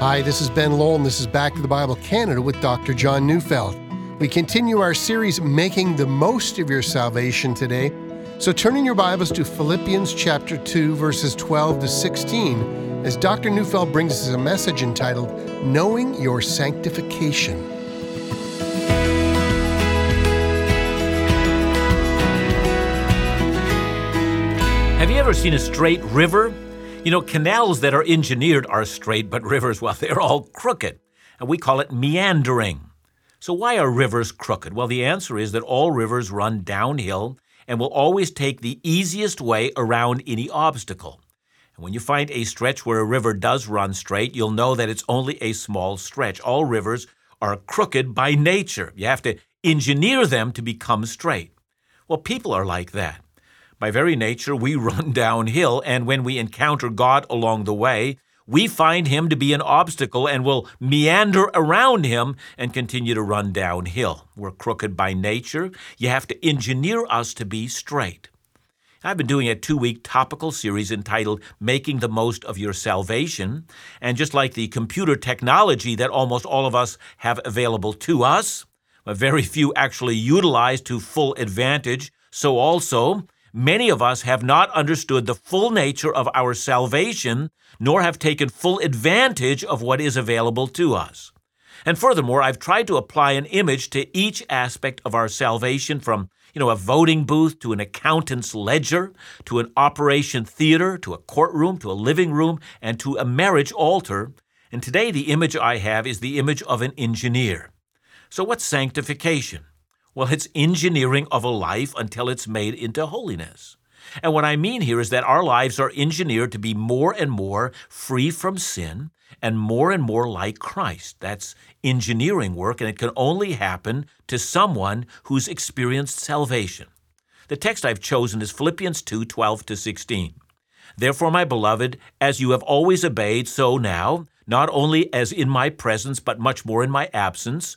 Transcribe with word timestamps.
Hi, 0.00 0.22
this 0.22 0.40
is 0.40 0.48
Ben 0.48 0.74
Lowell, 0.74 0.94
and 0.94 1.04
this 1.04 1.18
is 1.18 1.26
Back 1.26 1.56
to 1.56 1.60
the 1.60 1.66
Bible 1.66 1.96
Canada 1.96 2.40
with 2.40 2.60
Dr. 2.60 2.94
John 2.94 3.26
Neufeld. 3.26 3.76
We 4.20 4.28
continue 4.28 4.78
our 4.78 4.94
series, 4.94 5.40
Making 5.40 5.96
the 5.96 6.06
Most 6.06 6.60
of 6.60 6.70
Your 6.70 6.82
Salvation, 6.82 7.52
today. 7.52 7.90
So 8.38 8.52
turn 8.52 8.76
in 8.76 8.84
your 8.84 8.94
Bibles 8.94 9.32
to 9.32 9.44
Philippians 9.44 10.14
chapter 10.14 10.56
2, 10.56 10.94
verses 10.94 11.34
12 11.34 11.80
to 11.80 11.88
16, 11.88 13.04
as 13.04 13.16
Dr. 13.16 13.50
Neufeld 13.50 13.92
brings 13.92 14.12
us 14.12 14.28
a 14.28 14.38
message 14.38 14.84
entitled, 14.84 15.32
Knowing 15.64 16.14
Your 16.22 16.40
Sanctification. 16.40 17.68
Have 25.00 25.10
you 25.10 25.16
ever 25.16 25.34
seen 25.34 25.54
a 25.54 25.58
straight 25.58 26.04
river? 26.04 26.54
You 27.08 27.12
know, 27.12 27.22
canals 27.22 27.80
that 27.80 27.94
are 27.94 28.04
engineered 28.06 28.66
are 28.66 28.84
straight, 28.84 29.30
but 29.30 29.42
rivers, 29.42 29.80
well, 29.80 29.94
they're 29.98 30.20
all 30.20 30.42
crooked. 30.42 31.00
And 31.40 31.48
we 31.48 31.56
call 31.56 31.80
it 31.80 31.90
meandering. 31.90 32.90
So, 33.40 33.54
why 33.54 33.78
are 33.78 33.90
rivers 33.90 34.30
crooked? 34.30 34.74
Well, 34.74 34.88
the 34.88 35.06
answer 35.06 35.38
is 35.38 35.52
that 35.52 35.62
all 35.62 35.90
rivers 35.90 36.30
run 36.30 36.64
downhill 36.64 37.38
and 37.66 37.80
will 37.80 37.88
always 37.88 38.30
take 38.30 38.60
the 38.60 38.78
easiest 38.82 39.40
way 39.40 39.72
around 39.74 40.22
any 40.26 40.50
obstacle. 40.50 41.22
And 41.76 41.82
when 41.82 41.94
you 41.94 42.00
find 42.00 42.30
a 42.30 42.44
stretch 42.44 42.84
where 42.84 42.98
a 42.98 43.04
river 43.06 43.32
does 43.32 43.68
run 43.68 43.94
straight, 43.94 44.36
you'll 44.36 44.50
know 44.50 44.74
that 44.74 44.90
it's 44.90 45.04
only 45.08 45.42
a 45.42 45.54
small 45.54 45.96
stretch. 45.96 46.40
All 46.40 46.66
rivers 46.66 47.06
are 47.40 47.56
crooked 47.56 48.14
by 48.14 48.34
nature. 48.34 48.92
You 48.94 49.06
have 49.06 49.22
to 49.22 49.38
engineer 49.64 50.26
them 50.26 50.52
to 50.52 50.60
become 50.60 51.06
straight. 51.06 51.54
Well, 52.06 52.18
people 52.18 52.52
are 52.52 52.66
like 52.66 52.92
that. 52.92 53.24
By 53.78 53.92
very 53.92 54.16
nature, 54.16 54.56
we 54.56 54.74
run 54.90 55.12
downhill, 55.12 55.82
and 55.86 56.06
when 56.06 56.24
we 56.24 56.38
encounter 56.38 56.88
God 56.88 57.24
along 57.30 57.64
the 57.64 57.74
way, 57.74 58.18
we 58.46 58.66
find 58.66 59.06
him 59.06 59.28
to 59.28 59.36
be 59.36 59.52
an 59.52 59.60
obstacle 59.60 60.26
and 60.26 60.44
will 60.44 60.66
meander 60.80 61.50
around 61.54 62.04
him 62.04 62.36
and 62.56 62.72
continue 62.72 63.14
to 63.14 63.22
run 63.22 63.52
downhill. 63.52 64.26
We're 64.34 64.52
crooked 64.52 64.96
by 64.96 65.12
nature. 65.12 65.70
You 65.98 66.08
have 66.08 66.26
to 66.28 66.46
engineer 66.46 67.04
us 67.10 67.34
to 67.34 67.44
be 67.44 67.68
straight. 67.68 68.30
I've 69.04 69.18
been 69.18 69.26
doing 69.26 69.48
a 69.48 69.54
two 69.54 69.76
week 69.76 70.00
topical 70.02 70.50
series 70.50 70.90
entitled 70.90 71.42
Making 71.60 71.98
the 71.98 72.08
Most 72.08 72.44
of 72.46 72.58
Your 72.58 72.72
Salvation. 72.72 73.66
And 74.00 74.16
just 74.16 74.34
like 74.34 74.54
the 74.54 74.68
computer 74.68 75.14
technology 75.14 75.94
that 75.94 76.10
almost 76.10 76.46
all 76.46 76.66
of 76.66 76.74
us 76.74 76.98
have 77.18 77.38
available 77.44 77.92
to 77.92 78.24
us, 78.24 78.64
but 79.04 79.16
very 79.16 79.42
few 79.42 79.72
actually 79.74 80.16
utilize 80.16 80.80
to 80.82 80.98
full 80.98 81.34
advantage, 81.34 82.12
so 82.30 82.58
also 82.58 83.26
Many 83.52 83.88
of 83.88 84.02
us 84.02 84.22
have 84.22 84.42
not 84.42 84.70
understood 84.70 85.26
the 85.26 85.34
full 85.34 85.70
nature 85.70 86.14
of 86.14 86.28
our 86.34 86.52
salvation, 86.52 87.50
nor 87.80 88.02
have 88.02 88.18
taken 88.18 88.48
full 88.48 88.78
advantage 88.80 89.64
of 89.64 89.80
what 89.80 90.00
is 90.00 90.16
available 90.16 90.66
to 90.68 90.94
us. 90.94 91.32
And 91.86 91.98
furthermore, 91.98 92.42
I've 92.42 92.58
tried 92.58 92.86
to 92.88 92.96
apply 92.96 93.32
an 93.32 93.46
image 93.46 93.90
to 93.90 94.16
each 94.16 94.44
aspect 94.50 95.00
of 95.04 95.14
our 95.14 95.28
salvation 95.28 96.00
from, 96.00 96.28
you 96.52 96.58
know, 96.58 96.70
a 96.70 96.76
voting 96.76 97.24
booth 97.24 97.58
to 97.60 97.72
an 97.72 97.80
accountant's 97.80 98.54
ledger, 98.54 99.12
to 99.46 99.60
an 99.60 99.72
operation 99.76 100.44
theater, 100.44 100.98
to 100.98 101.14
a 101.14 101.18
courtroom, 101.18 101.78
to 101.78 101.90
a 101.90 101.92
living 101.92 102.32
room, 102.32 102.60
and 102.82 102.98
to 103.00 103.16
a 103.16 103.24
marriage 103.24 103.72
altar. 103.72 104.32
And 104.70 104.82
today 104.82 105.10
the 105.10 105.30
image 105.32 105.56
I 105.56 105.78
have 105.78 106.06
is 106.06 106.20
the 106.20 106.38
image 106.38 106.62
of 106.64 106.82
an 106.82 106.92
engineer. 106.98 107.70
So 108.28 108.44
what's 108.44 108.64
sanctification? 108.64 109.64
Well, 110.18 110.32
it's 110.32 110.48
engineering 110.52 111.28
of 111.30 111.44
a 111.44 111.48
life 111.48 111.94
until 111.96 112.28
it's 112.28 112.48
made 112.48 112.74
into 112.74 113.06
holiness. 113.06 113.76
And 114.20 114.34
what 114.34 114.44
I 114.44 114.56
mean 114.56 114.80
here 114.80 114.98
is 114.98 115.10
that 115.10 115.22
our 115.22 115.44
lives 115.44 115.78
are 115.78 115.92
engineered 115.94 116.50
to 116.50 116.58
be 116.58 116.74
more 116.74 117.14
and 117.16 117.30
more 117.30 117.70
free 117.88 118.32
from 118.32 118.58
sin 118.58 119.12
and 119.40 119.56
more 119.56 119.92
and 119.92 120.02
more 120.02 120.28
like 120.28 120.58
Christ. 120.58 121.20
That's 121.20 121.54
engineering 121.84 122.56
work, 122.56 122.80
and 122.80 122.90
it 122.90 122.98
can 122.98 123.12
only 123.14 123.52
happen 123.52 124.06
to 124.26 124.40
someone 124.40 125.06
who's 125.26 125.46
experienced 125.46 126.18
salvation. 126.18 126.88
The 127.46 127.56
text 127.56 127.86
I've 127.86 128.00
chosen 128.00 128.42
is 128.42 128.50
Philippians 128.50 129.02
2 129.02 129.24
12 129.24 129.66
to 129.66 129.76
16. 129.76 130.34
Therefore, 130.96 131.30
my 131.30 131.44
beloved, 131.44 131.96
as 132.20 132.40
you 132.40 132.50
have 132.50 132.64
always 132.64 133.04
obeyed, 133.04 133.46
so 133.46 133.78
now, 133.78 134.26
not 134.48 134.68
only 134.72 135.14
as 135.14 135.30
in 135.30 135.48
my 135.48 135.70
presence, 135.70 136.18
but 136.18 136.40
much 136.40 136.64
more 136.64 136.82
in 136.82 136.90
my 136.90 137.08
absence, 137.14 137.76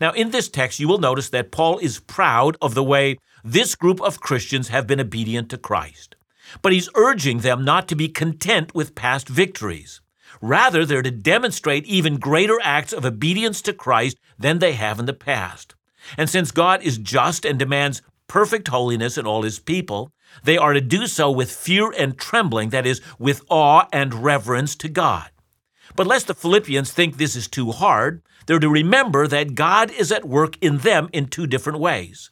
Now, 0.00 0.12
in 0.12 0.30
this 0.30 0.48
text, 0.48 0.80
you 0.80 0.88
will 0.88 0.98
notice 0.98 1.30
that 1.30 1.52
Paul 1.52 1.78
is 1.78 2.00
proud 2.00 2.56
of 2.60 2.74
the 2.74 2.84
way 2.84 3.18
this 3.44 3.74
group 3.74 4.00
of 4.00 4.20
Christians 4.20 4.68
have 4.68 4.86
been 4.86 5.00
obedient 5.00 5.50
to 5.50 5.58
Christ. 5.58 6.16
But 6.62 6.72
he's 6.72 6.88
urging 6.94 7.38
them 7.38 7.64
not 7.64 7.88
to 7.88 7.94
be 7.94 8.08
content 8.08 8.74
with 8.74 8.94
past 8.94 9.28
victories. 9.28 10.00
Rather, 10.40 10.84
they're 10.84 11.02
to 11.02 11.10
demonstrate 11.10 11.86
even 11.86 12.16
greater 12.16 12.58
acts 12.62 12.92
of 12.92 13.04
obedience 13.04 13.62
to 13.62 13.72
Christ 13.72 14.18
than 14.38 14.58
they 14.58 14.72
have 14.72 14.98
in 14.98 15.06
the 15.06 15.12
past. 15.12 15.74
And 16.18 16.28
since 16.28 16.50
God 16.50 16.82
is 16.82 16.98
just 16.98 17.44
and 17.44 17.58
demands 17.58 18.02
perfect 18.28 18.68
holiness 18.68 19.16
in 19.16 19.26
all 19.26 19.42
his 19.42 19.58
people, 19.58 20.10
they 20.42 20.58
are 20.58 20.72
to 20.72 20.80
do 20.80 21.06
so 21.06 21.30
with 21.30 21.50
fear 21.50 21.92
and 21.92 22.18
trembling, 22.18 22.70
that 22.70 22.86
is, 22.86 23.00
with 23.18 23.42
awe 23.48 23.86
and 23.92 24.24
reverence 24.24 24.74
to 24.76 24.88
God. 24.88 25.30
But 25.96 26.06
lest 26.06 26.26
the 26.26 26.34
Philippians 26.34 26.92
think 26.92 27.16
this 27.16 27.36
is 27.36 27.48
too 27.48 27.72
hard, 27.72 28.22
they're 28.46 28.58
to 28.58 28.68
remember 28.68 29.26
that 29.26 29.54
God 29.54 29.90
is 29.90 30.10
at 30.12 30.24
work 30.24 30.56
in 30.60 30.78
them 30.78 31.08
in 31.12 31.26
two 31.26 31.46
different 31.46 31.78
ways. 31.78 32.30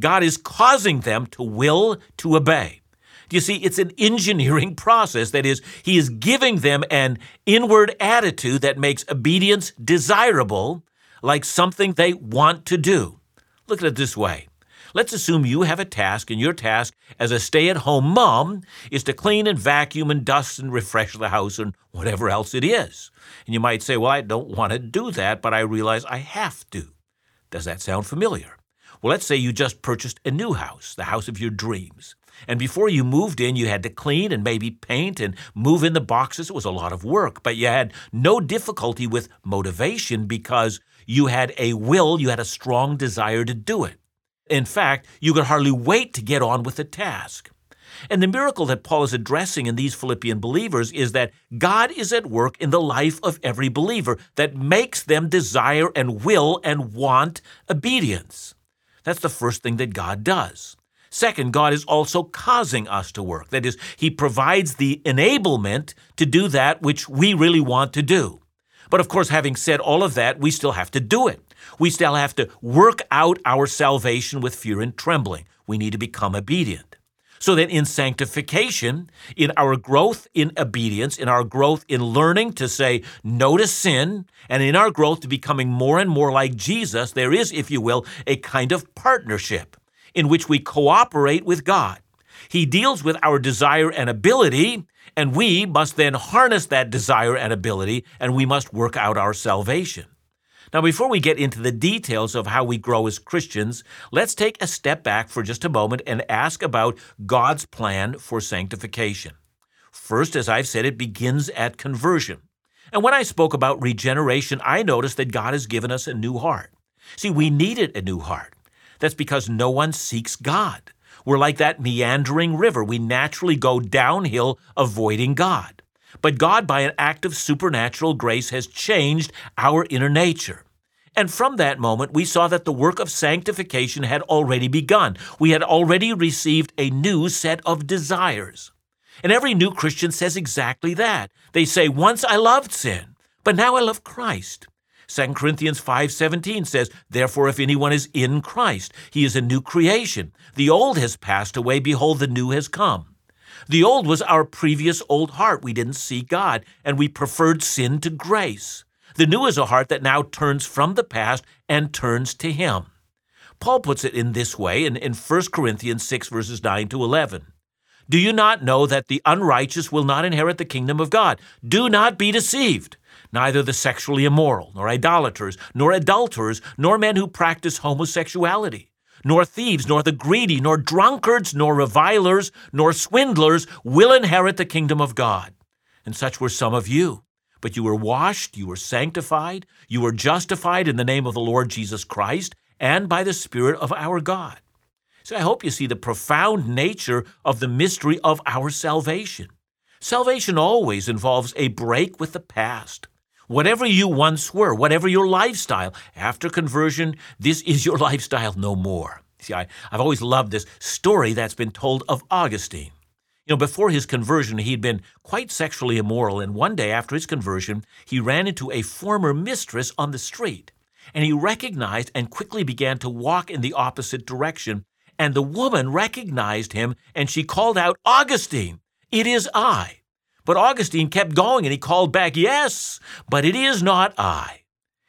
God 0.00 0.22
is 0.22 0.36
causing 0.36 1.00
them 1.00 1.26
to 1.26 1.42
will 1.42 1.98
to 2.18 2.36
obey. 2.36 2.82
Do 3.28 3.36
you 3.36 3.40
see, 3.40 3.56
it's 3.56 3.78
an 3.78 3.92
engineering 3.98 4.74
process. 4.76 5.30
That 5.30 5.46
is, 5.46 5.62
He 5.82 5.98
is 5.98 6.08
giving 6.08 6.56
them 6.56 6.84
an 6.90 7.18
inward 7.46 7.94
attitude 8.00 8.62
that 8.62 8.78
makes 8.78 9.04
obedience 9.08 9.72
desirable, 9.82 10.84
like 11.22 11.44
something 11.44 11.92
they 11.92 12.12
want 12.14 12.66
to 12.66 12.76
do. 12.78 13.20
Look 13.68 13.80
at 13.80 13.88
it 13.88 13.96
this 13.96 14.16
way 14.16 14.48
Let's 14.94 15.12
assume 15.12 15.46
you 15.46 15.62
have 15.62 15.80
a 15.80 15.86
task, 15.86 16.30
and 16.30 16.38
your 16.38 16.52
task 16.52 16.94
as 17.18 17.30
a 17.30 17.40
stay 17.40 17.70
at 17.70 17.78
home 17.78 18.04
mom 18.04 18.62
is 18.90 19.02
to 19.04 19.14
clean 19.14 19.46
and 19.46 19.58
vacuum 19.58 20.10
and 20.10 20.24
dust 20.24 20.58
and 20.58 20.72
refresh 20.72 21.16
the 21.16 21.30
house 21.30 21.58
and 21.58 21.74
whatever 21.92 22.28
else 22.28 22.52
it 22.52 22.64
is. 22.64 23.10
And 23.46 23.54
you 23.54 23.60
might 23.60 23.82
say, 23.82 23.96
Well, 23.96 24.10
I 24.10 24.20
don't 24.20 24.48
want 24.48 24.72
to 24.72 24.78
do 24.78 25.10
that, 25.12 25.40
but 25.40 25.54
I 25.54 25.60
realize 25.60 26.04
I 26.04 26.18
have 26.18 26.68
to. 26.70 26.88
Does 27.50 27.64
that 27.64 27.80
sound 27.80 28.06
familiar? 28.06 28.58
Well, 29.00 29.10
let's 29.10 29.26
say 29.26 29.36
you 29.36 29.52
just 29.52 29.82
purchased 29.82 30.20
a 30.24 30.30
new 30.30 30.52
house, 30.52 30.94
the 30.94 31.04
house 31.04 31.26
of 31.26 31.40
your 31.40 31.50
dreams. 31.50 32.14
And 32.46 32.58
before 32.58 32.88
you 32.88 33.02
moved 33.02 33.40
in, 33.40 33.56
you 33.56 33.68
had 33.68 33.82
to 33.84 33.90
clean 33.90 34.30
and 34.30 34.44
maybe 34.44 34.70
paint 34.70 35.20
and 35.20 35.34
move 35.54 35.84
in 35.84 35.92
the 35.92 36.00
boxes. 36.00 36.50
It 36.50 36.54
was 36.54 36.64
a 36.64 36.70
lot 36.70 36.92
of 36.92 37.04
work, 37.04 37.42
but 37.42 37.56
you 37.56 37.66
had 37.66 37.92
no 38.12 38.40
difficulty 38.40 39.06
with 39.06 39.28
motivation 39.44 40.26
because 40.26 40.80
you 41.06 41.26
had 41.26 41.52
a 41.58 41.74
will, 41.74 42.20
you 42.20 42.28
had 42.28 42.40
a 42.40 42.44
strong 42.44 42.96
desire 42.96 43.44
to 43.44 43.54
do 43.54 43.84
it. 43.84 43.96
In 44.52 44.66
fact, 44.66 45.06
you 45.18 45.32
could 45.32 45.44
hardly 45.44 45.70
wait 45.70 46.12
to 46.12 46.20
get 46.20 46.42
on 46.42 46.62
with 46.62 46.76
the 46.76 46.84
task. 46.84 47.50
And 48.10 48.22
the 48.22 48.26
miracle 48.26 48.66
that 48.66 48.82
Paul 48.82 49.02
is 49.02 49.14
addressing 49.14 49.64
in 49.64 49.76
these 49.76 49.94
Philippian 49.94 50.40
believers 50.40 50.92
is 50.92 51.12
that 51.12 51.32
God 51.56 51.90
is 51.90 52.12
at 52.12 52.26
work 52.26 52.60
in 52.60 52.68
the 52.68 52.80
life 52.80 53.18
of 53.22 53.40
every 53.42 53.70
believer 53.70 54.18
that 54.34 54.54
makes 54.54 55.02
them 55.02 55.30
desire 55.30 55.88
and 55.96 56.22
will 56.22 56.60
and 56.62 56.92
want 56.92 57.40
obedience. 57.70 58.54
That's 59.04 59.20
the 59.20 59.30
first 59.30 59.62
thing 59.62 59.76
that 59.76 59.94
God 59.94 60.22
does. 60.22 60.76
Second, 61.08 61.54
God 61.54 61.72
is 61.72 61.84
also 61.84 62.22
causing 62.22 62.86
us 62.88 63.10
to 63.12 63.22
work. 63.22 63.48
That 63.48 63.64
is, 63.64 63.78
He 63.96 64.10
provides 64.10 64.74
the 64.74 65.00
enablement 65.06 65.94
to 66.16 66.26
do 66.26 66.46
that 66.48 66.82
which 66.82 67.08
we 67.08 67.32
really 67.32 67.60
want 67.60 67.94
to 67.94 68.02
do. 68.02 68.40
But 68.90 69.00
of 69.00 69.08
course, 69.08 69.30
having 69.30 69.56
said 69.56 69.80
all 69.80 70.02
of 70.02 70.12
that, 70.14 70.40
we 70.40 70.50
still 70.50 70.72
have 70.72 70.90
to 70.90 71.00
do 71.00 71.26
it. 71.26 71.51
We 71.78 71.90
still 71.90 72.14
have 72.14 72.34
to 72.36 72.48
work 72.60 73.00
out 73.10 73.38
our 73.44 73.66
salvation 73.66 74.40
with 74.40 74.54
fear 74.54 74.80
and 74.80 74.96
trembling. 74.96 75.46
We 75.66 75.78
need 75.78 75.92
to 75.92 75.98
become 75.98 76.34
obedient. 76.34 76.96
So 77.38 77.56
that 77.56 77.70
in 77.70 77.86
sanctification, 77.86 79.10
in 79.36 79.50
our 79.56 79.76
growth 79.76 80.28
in 80.32 80.52
obedience, 80.56 81.18
in 81.18 81.28
our 81.28 81.42
growth 81.42 81.84
in 81.88 82.00
learning 82.00 82.52
to 82.52 82.68
say 82.68 83.02
no 83.24 83.56
to 83.56 83.66
sin, 83.66 84.26
and 84.48 84.62
in 84.62 84.76
our 84.76 84.92
growth 84.92 85.20
to 85.20 85.28
becoming 85.28 85.68
more 85.68 85.98
and 85.98 86.08
more 86.08 86.30
like 86.30 86.54
Jesus, 86.54 87.10
there 87.10 87.32
is, 87.32 87.50
if 87.52 87.68
you 87.68 87.80
will, 87.80 88.06
a 88.28 88.36
kind 88.36 88.70
of 88.70 88.94
partnership 88.94 89.76
in 90.14 90.28
which 90.28 90.48
we 90.48 90.60
cooperate 90.60 91.44
with 91.44 91.64
God. 91.64 91.98
He 92.48 92.64
deals 92.64 93.02
with 93.02 93.16
our 93.24 93.40
desire 93.40 93.90
and 93.90 94.08
ability, 94.08 94.86
and 95.16 95.34
we 95.34 95.66
must 95.66 95.96
then 95.96 96.14
harness 96.14 96.66
that 96.66 96.90
desire 96.90 97.36
and 97.36 97.52
ability, 97.52 98.04
and 98.20 98.36
we 98.36 98.46
must 98.46 98.72
work 98.72 98.96
out 98.96 99.16
our 99.16 99.34
salvation. 99.34 100.06
Now, 100.72 100.80
before 100.80 101.10
we 101.10 101.20
get 101.20 101.38
into 101.38 101.60
the 101.60 101.70
details 101.70 102.34
of 102.34 102.46
how 102.46 102.64
we 102.64 102.78
grow 102.78 103.06
as 103.06 103.18
Christians, 103.18 103.84
let's 104.10 104.34
take 104.34 104.56
a 104.62 104.66
step 104.66 105.02
back 105.02 105.28
for 105.28 105.42
just 105.42 105.66
a 105.66 105.68
moment 105.68 106.00
and 106.06 106.24
ask 106.30 106.62
about 106.62 106.98
God's 107.26 107.66
plan 107.66 108.18
for 108.18 108.40
sanctification. 108.40 109.32
First, 109.90 110.34
as 110.34 110.48
I've 110.48 110.66
said, 110.66 110.86
it 110.86 110.96
begins 110.96 111.50
at 111.50 111.76
conversion. 111.76 112.40
And 112.90 113.02
when 113.02 113.12
I 113.12 113.22
spoke 113.22 113.52
about 113.52 113.82
regeneration, 113.82 114.62
I 114.64 114.82
noticed 114.82 115.18
that 115.18 115.30
God 115.30 115.52
has 115.52 115.66
given 115.66 115.90
us 115.92 116.06
a 116.06 116.14
new 116.14 116.38
heart. 116.38 116.72
See, 117.16 117.28
we 117.28 117.50
needed 117.50 117.94
a 117.94 118.00
new 118.00 118.20
heart. 118.20 118.54
That's 118.98 119.14
because 119.14 119.50
no 119.50 119.68
one 119.68 119.92
seeks 119.92 120.36
God. 120.36 120.80
We're 121.26 121.36
like 121.36 121.58
that 121.58 121.82
meandering 121.82 122.56
river. 122.56 122.82
We 122.82 122.98
naturally 122.98 123.56
go 123.56 123.78
downhill 123.78 124.58
avoiding 124.74 125.34
God. 125.34 125.81
But 126.20 126.38
God, 126.38 126.66
by 126.66 126.80
an 126.80 126.92
act 126.98 127.24
of 127.24 127.36
supernatural 127.36 128.14
grace, 128.14 128.50
has 128.50 128.66
changed 128.66 129.32
our 129.56 129.86
inner 129.88 130.08
nature. 130.08 130.64
And 131.14 131.30
from 131.30 131.56
that 131.56 131.78
moment, 131.78 132.14
we 132.14 132.24
saw 132.24 132.48
that 132.48 132.64
the 132.64 132.72
work 132.72 132.98
of 132.98 133.10
sanctification 133.10 134.02
had 134.02 134.22
already 134.22 134.68
begun. 134.68 135.16
We 135.38 135.50
had 135.50 135.62
already 135.62 136.12
received 136.12 136.72
a 136.78 136.90
new 136.90 137.28
set 137.28 137.60
of 137.66 137.86
desires. 137.86 138.72
And 139.22 139.30
every 139.30 139.54
new 139.54 139.70
Christian 139.70 140.10
says 140.10 140.36
exactly 140.36 140.94
that. 140.94 141.30
They 141.52 141.64
say, 141.64 141.88
Once 141.88 142.24
I 142.24 142.36
loved 142.36 142.72
sin, 142.72 143.14
but 143.44 143.56
now 143.56 143.76
I 143.76 143.80
love 143.80 144.04
Christ. 144.04 144.68
2 145.08 145.34
Corinthians 145.34 145.78
5:17 145.78 146.64
says, 146.64 146.88
"Therefore 147.10 147.48
if 147.48 147.60
anyone 147.60 147.92
is 147.92 148.08
in 148.14 148.40
Christ, 148.40 148.94
he 149.10 149.24
is 149.24 149.36
a 149.36 149.42
new 149.42 149.60
creation. 149.60 150.32
The 150.54 150.70
old 150.70 150.96
has 150.96 151.16
passed 151.16 151.54
away; 151.54 151.80
behold, 151.80 152.18
the 152.18 152.26
new 152.26 152.50
has 152.52 152.66
come." 152.66 153.11
The 153.68 153.84
old 153.84 154.06
was 154.06 154.22
our 154.22 154.44
previous 154.44 155.02
old 155.08 155.32
heart. 155.32 155.62
We 155.62 155.72
didn't 155.72 155.94
see 155.94 156.22
God, 156.22 156.64
and 156.84 156.98
we 156.98 157.08
preferred 157.08 157.62
sin 157.62 158.00
to 158.00 158.10
grace. 158.10 158.84
The 159.16 159.26
new 159.26 159.46
is 159.46 159.58
a 159.58 159.66
heart 159.66 159.88
that 159.88 160.02
now 160.02 160.22
turns 160.22 160.66
from 160.66 160.94
the 160.94 161.04
past 161.04 161.44
and 161.68 161.92
turns 161.92 162.34
to 162.34 162.52
Him. 162.52 162.86
Paul 163.60 163.80
puts 163.80 164.04
it 164.04 164.14
in 164.14 164.32
this 164.32 164.58
way 164.58 164.84
in, 164.84 164.96
in 164.96 165.14
1 165.14 165.42
Corinthians 165.52 166.06
6, 166.06 166.28
verses 166.28 166.64
9 166.64 166.88
to 166.88 167.04
11. 167.04 167.46
Do 168.08 168.18
you 168.18 168.32
not 168.32 168.64
know 168.64 168.86
that 168.86 169.06
the 169.06 169.22
unrighteous 169.24 169.92
will 169.92 170.04
not 170.04 170.24
inherit 170.24 170.58
the 170.58 170.64
kingdom 170.64 170.98
of 170.98 171.10
God? 171.10 171.40
Do 171.66 171.88
not 171.88 172.18
be 172.18 172.32
deceived. 172.32 172.96
Neither 173.32 173.62
the 173.62 173.72
sexually 173.72 174.24
immoral, 174.24 174.72
nor 174.74 174.88
idolaters, 174.88 175.56
nor 175.74 175.92
adulterers, 175.92 176.60
nor 176.76 176.98
men 176.98 177.16
who 177.16 177.26
practice 177.28 177.78
homosexuality 177.78 178.91
nor 179.24 179.44
thieves, 179.44 179.88
nor 179.88 180.02
the 180.02 180.12
greedy, 180.12 180.60
nor 180.60 180.76
drunkards, 180.76 181.54
nor 181.54 181.74
revilers, 181.74 182.52
nor 182.72 182.92
swindlers 182.92 183.66
will 183.84 184.12
inherit 184.12 184.56
the 184.56 184.64
kingdom 184.64 185.00
of 185.00 185.14
God. 185.14 185.54
And 186.04 186.16
such 186.16 186.40
were 186.40 186.48
some 186.48 186.74
of 186.74 186.88
you. 186.88 187.22
But 187.60 187.76
you 187.76 187.84
were 187.84 187.94
washed, 187.94 188.56
you 188.56 188.66
were 188.66 188.76
sanctified, 188.76 189.66
you 189.88 190.00
were 190.00 190.12
justified 190.12 190.88
in 190.88 190.96
the 190.96 191.04
name 191.04 191.26
of 191.26 191.34
the 191.34 191.40
Lord 191.40 191.68
Jesus 191.68 192.02
Christ 192.02 192.56
and 192.80 193.08
by 193.08 193.22
the 193.22 193.32
Spirit 193.32 193.78
of 193.78 193.92
our 193.92 194.20
God. 194.20 194.60
So 195.22 195.36
I 195.36 195.40
hope 195.40 195.62
you 195.62 195.70
see 195.70 195.86
the 195.86 195.94
profound 195.94 196.68
nature 196.68 197.24
of 197.44 197.60
the 197.60 197.68
mystery 197.68 198.18
of 198.24 198.40
our 198.44 198.70
salvation. 198.70 199.48
Salvation 200.00 200.58
always 200.58 201.08
involves 201.08 201.54
a 201.56 201.68
break 201.68 202.18
with 202.18 202.32
the 202.32 202.40
past. 202.40 203.06
Whatever 203.48 203.84
you 203.84 204.08
once 204.08 204.54
were, 204.54 204.74
whatever 204.74 205.08
your 205.08 205.26
lifestyle, 205.26 205.94
after 206.14 206.48
conversion, 206.48 207.16
this 207.38 207.60
is 207.62 207.84
your 207.84 207.98
lifestyle 208.08 208.54
no 208.56 208.76
more. 208.76 209.22
See, 209.40 209.54
I, 209.54 209.66
I've 209.90 210.00
always 210.00 210.22
loved 210.22 210.52
this 210.52 210.66
story 210.78 211.32
that's 211.32 211.54
been 211.54 211.72
told 211.72 212.04
of 212.08 212.22
Augustine. 212.30 212.92
You 213.46 213.54
know, 213.54 213.56
before 213.56 213.90
his 213.90 214.06
conversion, 214.06 214.58
he'd 214.58 214.80
been 214.80 215.02
quite 215.24 215.50
sexually 215.50 215.98
immoral, 215.98 216.38
and 216.38 216.54
one 216.54 216.76
day 216.76 216.92
after 216.92 217.16
his 217.16 217.26
conversion, 217.26 217.84
he 218.04 218.20
ran 218.20 218.46
into 218.46 218.70
a 218.70 218.82
former 218.82 219.34
mistress 219.34 219.92
on 219.98 220.12
the 220.12 220.18
street. 220.18 220.70
And 221.12 221.24
he 221.24 221.32
recognized 221.32 222.12
and 222.14 222.30
quickly 222.30 222.62
began 222.62 222.98
to 222.98 223.08
walk 223.08 223.50
in 223.50 223.60
the 223.60 223.72
opposite 223.72 224.24
direction. 224.24 224.84
And 225.18 225.34
the 225.34 225.42
woman 225.42 225.90
recognized 225.90 226.72
him, 226.72 226.94
and 227.16 227.28
she 227.28 227.42
called 227.42 227.76
out, 227.76 227.98
Augustine, 228.04 228.78
it 229.10 229.26
is 229.26 229.48
I. 229.52 230.01
But 230.44 230.56
Augustine 230.56 231.08
kept 231.08 231.34
going 231.34 231.64
and 231.64 231.72
he 231.72 231.78
called 231.78 232.12
back, 232.12 232.36
Yes, 232.36 233.00
but 233.28 233.44
it 233.44 233.54
is 233.54 233.82
not 233.82 234.14
I. 234.18 234.62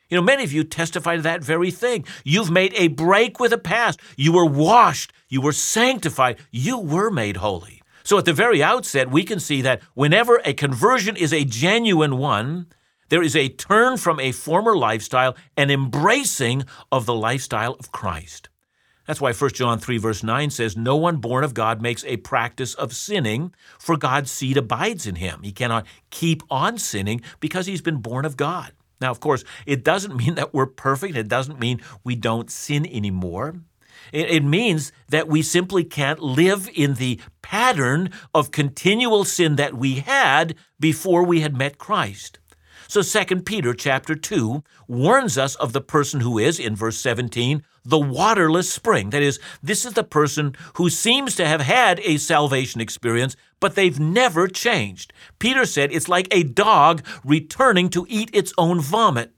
You 0.09 0.17
know, 0.17 0.23
many 0.23 0.43
of 0.43 0.53
you 0.53 0.63
testify 0.63 1.15
to 1.15 1.21
that 1.23 1.43
very 1.43 1.71
thing. 1.71 2.05
You've 2.23 2.51
made 2.51 2.73
a 2.75 2.89
break 2.89 3.39
with 3.39 3.51
the 3.51 3.57
past. 3.57 3.99
You 4.15 4.33
were 4.33 4.45
washed. 4.45 5.11
You 5.27 5.41
were 5.41 5.53
sanctified. 5.53 6.37
You 6.51 6.77
were 6.77 7.09
made 7.09 7.37
holy. 7.37 7.81
So 8.03 8.17
at 8.17 8.25
the 8.25 8.33
very 8.33 8.61
outset, 8.61 9.09
we 9.09 9.23
can 9.23 9.39
see 9.39 9.61
that 9.61 9.81
whenever 9.95 10.41
a 10.45 10.53
conversion 10.53 11.15
is 11.15 11.33
a 11.33 11.45
genuine 11.45 12.17
one, 12.17 12.67
there 13.09 13.23
is 13.23 13.35
a 13.35 13.49
turn 13.49 13.97
from 13.97 14.19
a 14.19 14.31
former 14.31 14.75
lifestyle 14.75 15.35
and 15.57 15.71
embracing 15.71 16.65
of 16.91 17.05
the 17.05 17.15
lifestyle 17.15 17.73
of 17.79 17.91
Christ. 17.91 18.49
That's 19.05 19.19
why 19.19 19.33
1 19.33 19.49
John 19.51 19.79
3, 19.79 19.97
verse 19.97 20.23
9 20.23 20.49
says, 20.49 20.77
No 20.77 20.95
one 20.95 21.17
born 21.17 21.43
of 21.43 21.53
God 21.53 21.81
makes 21.81 22.05
a 22.05 22.17
practice 22.17 22.73
of 22.73 22.93
sinning, 22.93 23.53
for 23.77 23.97
God's 23.97 24.31
seed 24.31 24.57
abides 24.57 25.05
in 25.05 25.15
him. 25.15 25.41
He 25.43 25.51
cannot 25.51 25.85
keep 26.09 26.41
on 26.49 26.77
sinning 26.77 27.21
because 27.39 27.65
he's 27.65 27.81
been 27.81 27.97
born 27.97 28.23
of 28.25 28.37
God. 28.37 28.71
Now, 29.01 29.11
of 29.11 29.19
course, 29.19 29.43
it 29.65 29.83
doesn't 29.83 30.15
mean 30.23 30.35
that 30.35 30.53
we're 30.53 30.67
perfect. 30.67 31.17
It 31.17 31.27
doesn't 31.27 31.59
mean 31.59 31.81
we 32.03 32.15
don't 32.15 32.49
sin 32.49 32.85
anymore. 32.85 33.55
It, 34.11 34.43
means 34.43 34.91
that 35.09 35.27
we 35.27 35.41
simply 35.41 35.83
can't 35.83 36.19
live 36.19 36.69
in 36.73 36.95
the 36.95 37.19
pattern 37.41 38.11
of 38.33 38.51
continual 38.51 39.23
sin 39.23 39.55
that 39.55 39.75
we 39.75 39.95
had 39.95 40.55
before 40.79 41.23
we 41.23 41.41
had 41.41 41.57
met 41.57 41.77
Christ. 41.77 42.37
So 42.87 43.01
2 43.01 43.41
Peter 43.41 43.73
chapter 43.73 44.15
2 44.15 44.63
warns 44.87 45.37
us 45.37 45.55
of 45.55 45.73
the 45.73 45.81
person 45.81 46.19
who 46.19 46.37
is, 46.37 46.59
in 46.59 46.75
verse 46.75 46.97
17, 46.97 47.63
the 47.85 47.99
waterless 47.99 48.71
spring. 48.71 49.09
That 49.09 49.21
is, 49.21 49.39
this 49.61 49.85
is 49.85 49.93
the 49.93 50.03
person 50.03 50.55
who 50.75 50.89
seems 50.89 51.35
to 51.35 51.47
have 51.47 51.61
had 51.61 51.99
a 52.01 52.17
salvation 52.17 52.81
experience, 52.81 53.35
but 53.59 53.75
they've 53.75 53.99
never 53.99 54.47
changed. 54.47 55.13
Peter 55.39 55.65
said 55.65 55.91
it's 55.91 56.09
like 56.09 56.27
a 56.31 56.43
dog 56.43 57.05
returning 57.23 57.89
to 57.89 58.05
eat 58.09 58.29
its 58.33 58.53
own 58.57 58.79
vomit. 58.79 59.31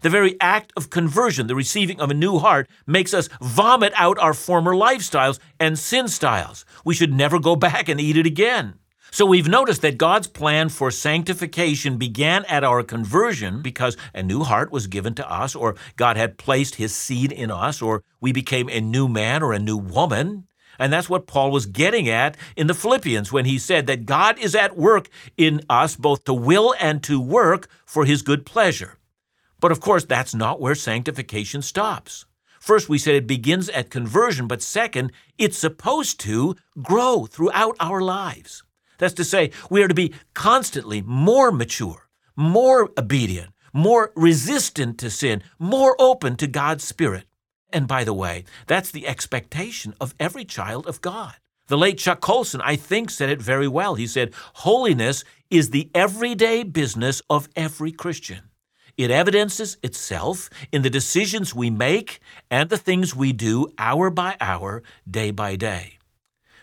The 0.00 0.10
very 0.10 0.40
act 0.40 0.72
of 0.76 0.90
conversion, 0.90 1.48
the 1.48 1.54
receiving 1.54 2.00
of 2.00 2.10
a 2.10 2.14
new 2.14 2.38
heart, 2.38 2.68
makes 2.86 3.12
us 3.12 3.28
vomit 3.40 3.92
out 3.96 4.18
our 4.18 4.32
former 4.32 4.74
lifestyles 4.74 5.38
and 5.60 5.78
sin 5.78 6.08
styles. 6.08 6.64
We 6.84 6.94
should 6.94 7.12
never 7.12 7.38
go 7.38 7.56
back 7.56 7.88
and 7.88 8.00
eat 8.00 8.16
it 8.16 8.26
again. 8.26 8.78
So 9.14 9.26
we've 9.26 9.46
noticed 9.46 9.82
that 9.82 9.98
God's 9.98 10.26
plan 10.26 10.70
for 10.70 10.90
sanctification 10.90 11.98
began 11.98 12.46
at 12.46 12.64
our 12.64 12.82
conversion 12.82 13.60
because 13.60 13.94
a 14.14 14.22
new 14.22 14.42
heart 14.42 14.72
was 14.72 14.86
given 14.86 15.14
to 15.16 15.30
us, 15.30 15.54
or 15.54 15.76
God 15.96 16.16
had 16.16 16.38
placed 16.38 16.76
his 16.76 16.94
seed 16.94 17.30
in 17.30 17.50
us, 17.50 17.82
or 17.82 18.04
we 18.22 18.32
became 18.32 18.70
a 18.70 18.80
new 18.80 19.08
man 19.08 19.42
or 19.42 19.52
a 19.52 19.58
new 19.58 19.76
woman. 19.76 20.46
And 20.78 20.90
that's 20.90 21.10
what 21.10 21.26
Paul 21.26 21.50
was 21.50 21.66
getting 21.66 22.08
at 22.08 22.38
in 22.56 22.68
the 22.68 22.74
Philippians 22.74 23.30
when 23.30 23.44
he 23.44 23.58
said 23.58 23.86
that 23.86 24.06
God 24.06 24.38
is 24.38 24.54
at 24.54 24.78
work 24.78 25.10
in 25.36 25.60
us 25.68 25.94
both 25.94 26.24
to 26.24 26.32
will 26.32 26.74
and 26.80 27.02
to 27.02 27.20
work 27.20 27.68
for 27.84 28.06
his 28.06 28.22
good 28.22 28.46
pleasure. 28.46 28.96
But 29.60 29.72
of 29.72 29.80
course, 29.80 30.06
that's 30.06 30.34
not 30.34 30.58
where 30.58 30.74
sanctification 30.74 31.60
stops. 31.60 32.24
First, 32.60 32.88
we 32.88 32.96
said 32.96 33.14
it 33.14 33.26
begins 33.26 33.68
at 33.68 33.90
conversion, 33.90 34.46
but 34.46 34.62
second, 34.62 35.12
it's 35.36 35.58
supposed 35.58 36.18
to 36.20 36.56
grow 36.80 37.26
throughout 37.26 37.76
our 37.78 38.00
lives. 38.00 38.62
That's 38.98 39.14
to 39.14 39.24
say, 39.24 39.50
we 39.70 39.82
are 39.82 39.88
to 39.88 39.94
be 39.94 40.14
constantly 40.34 41.02
more 41.02 41.50
mature, 41.50 42.08
more 42.36 42.90
obedient, 42.96 43.50
more 43.72 44.12
resistant 44.14 44.98
to 44.98 45.10
sin, 45.10 45.42
more 45.58 45.96
open 45.98 46.36
to 46.36 46.46
God's 46.46 46.84
Spirit. 46.84 47.24
And 47.72 47.88
by 47.88 48.04
the 48.04 48.14
way, 48.14 48.44
that's 48.66 48.90
the 48.90 49.06
expectation 49.06 49.94
of 50.00 50.14
every 50.20 50.44
child 50.44 50.86
of 50.86 51.00
God. 51.00 51.34
The 51.68 51.78
late 51.78 51.98
Chuck 51.98 52.20
Colson, 52.20 52.60
I 52.62 52.76
think, 52.76 53.08
said 53.08 53.30
it 53.30 53.40
very 53.40 53.68
well. 53.68 53.94
He 53.94 54.06
said, 54.06 54.34
Holiness 54.54 55.24
is 55.48 55.70
the 55.70 55.90
everyday 55.94 56.64
business 56.64 57.22
of 57.30 57.48
every 57.56 57.92
Christian. 57.92 58.50
It 58.98 59.10
evidences 59.10 59.78
itself 59.82 60.50
in 60.70 60.82
the 60.82 60.90
decisions 60.90 61.54
we 61.54 61.70
make 61.70 62.20
and 62.50 62.68
the 62.68 62.76
things 62.76 63.16
we 63.16 63.32
do 63.32 63.68
hour 63.78 64.10
by 64.10 64.36
hour, 64.38 64.82
day 65.10 65.30
by 65.30 65.56
day. 65.56 65.98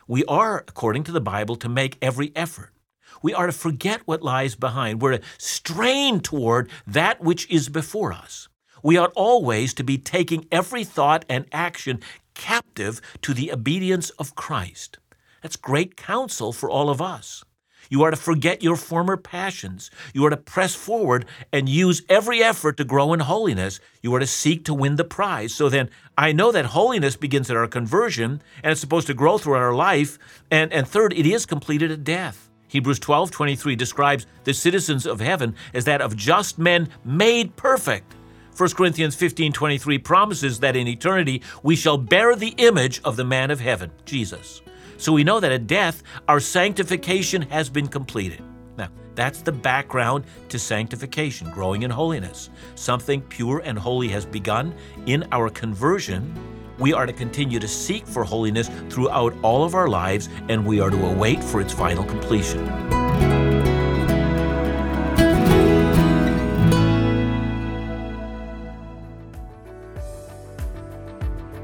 We 0.09 0.25
are, 0.25 0.65
according 0.67 1.03
to 1.03 1.11
the 1.11 1.21
Bible, 1.21 1.55
to 1.57 1.69
make 1.69 1.95
every 2.01 2.31
effort. 2.35 2.73
We 3.21 3.35
are 3.35 3.45
to 3.45 3.51
forget 3.51 4.01
what 4.05 4.23
lies 4.23 4.55
behind. 4.55 5.03
We're 5.03 5.19
to 5.19 5.23
strain 5.37 6.19
toward 6.19 6.71
that 6.87 7.21
which 7.21 7.47
is 7.47 7.69
before 7.69 8.11
us. 8.11 8.47
We 8.81 8.97
ought 8.97 9.13
always 9.15 9.71
to 9.75 9.83
be 9.83 9.99
taking 9.99 10.47
every 10.51 10.83
thought 10.83 11.25
and 11.29 11.45
action 11.51 11.99
captive 12.33 13.01
to 13.21 13.35
the 13.35 13.51
obedience 13.51 14.09
of 14.17 14.33
Christ. 14.33 14.97
That's 15.43 15.55
great 15.55 15.95
counsel 15.95 16.53
for 16.53 16.71
all 16.71 16.89
of 16.89 17.03
us. 17.03 17.43
You 17.89 18.03
are 18.03 18.11
to 18.11 18.17
forget 18.17 18.63
your 18.63 18.75
former 18.75 19.17
passions. 19.17 19.89
You 20.13 20.25
are 20.25 20.29
to 20.29 20.37
press 20.37 20.75
forward 20.75 21.25
and 21.51 21.67
use 21.67 22.03
every 22.07 22.43
effort 22.43 22.77
to 22.77 22.83
grow 22.83 23.13
in 23.13 23.19
holiness. 23.19 23.79
You 24.03 24.13
are 24.15 24.19
to 24.19 24.27
seek 24.27 24.63
to 24.65 24.73
win 24.73 24.95
the 24.95 25.03
prize. 25.03 25.53
So 25.53 25.69
then, 25.69 25.89
I 26.17 26.31
know 26.31 26.51
that 26.51 26.67
holiness 26.67 27.15
begins 27.15 27.49
at 27.49 27.57
our 27.57 27.67
conversion 27.67 28.41
and 28.63 28.71
it's 28.71 28.81
supposed 28.81 29.07
to 29.07 29.13
grow 29.13 29.39
throughout 29.39 29.63
our 29.63 29.73
life. 29.73 30.19
And, 30.51 30.71
and 30.71 30.87
third, 30.87 31.13
it 31.13 31.25
is 31.25 31.45
completed 31.45 31.91
at 31.91 32.03
death. 32.03 32.49
Hebrews 32.67 32.99
12 32.99 33.31
23 33.31 33.75
describes 33.75 34.27
the 34.43 34.53
citizens 34.53 35.07
of 35.07 35.19
heaven 35.19 35.55
as 35.73 35.85
that 35.85 36.01
of 36.01 36.15
just 36.15 36.59
men 36.59 36.89
made 37.03 37.55
perfect. 37.55 38.15
1 38.55 38.69
Corinthians 38.75 39.15
15:23 39.15 40.03
promises 40.03 40.59
that 40.59 40.75
in 40.75 40.87
eternity 40.87 41.41
we 41.63 41.75
shall 41.75 41.97
bear 41.97 42.35
the 42.35 42.53
image 42.57 43.01
of 43.03 43.15
the 43.15 43.23
man 43.23 43.49
of 43.49 43.59
heaven, 43.59 43.89
Jesus. 44.05 44.61
So 44.99 45.13
we 45.13 45.23
know 45.23 45.39
that 45.39 45.53
at 45.53 45.65
death 45.65 46.03
our 46.27 46.41
sanctification 46.41 47.41
has 47.43 47.69
been 47.69 47.87
completed. 47.87 48.43
Now, 48.77 48.89
that's 49.15 49.41
the 49.41 49.51
background 49.53 50.25
to 50.49 50.59
sanctification, 50.59 51.49
growing 51.51 51.83
in 51.83 51.89
holiness. 51.89 52.49
Something 52.75 53.21
pure 53.21 53.59
and 53.63 53.79
holy 53.79 54.09
has 54.09 54.25
begun 54.25 54.75
in 55.05 55.25
our 55.31 55.49
conversion. 55.49 56.35
We 56.79 56.91
are 56.91 57.05
to 57.05 57.13
continue 57.13 57.59
to 57.59 57.67
seek 57.67 58.05
for 58.05 58.25
holiness 58.25 58.69
throughout 58.89 59.33
all 59.41 59.63
of 59.63 59.73
our 59.73 59.87
lives, 59.87 60.27
and 60.49 60.65
we 60.65 60.81
are 60.81 60.89
to 60.89 61.05
await 61.05 61.41
for 61.41 61.61
its 61.61 61.71
final 61.71 62.03
completion. 62.03 62.98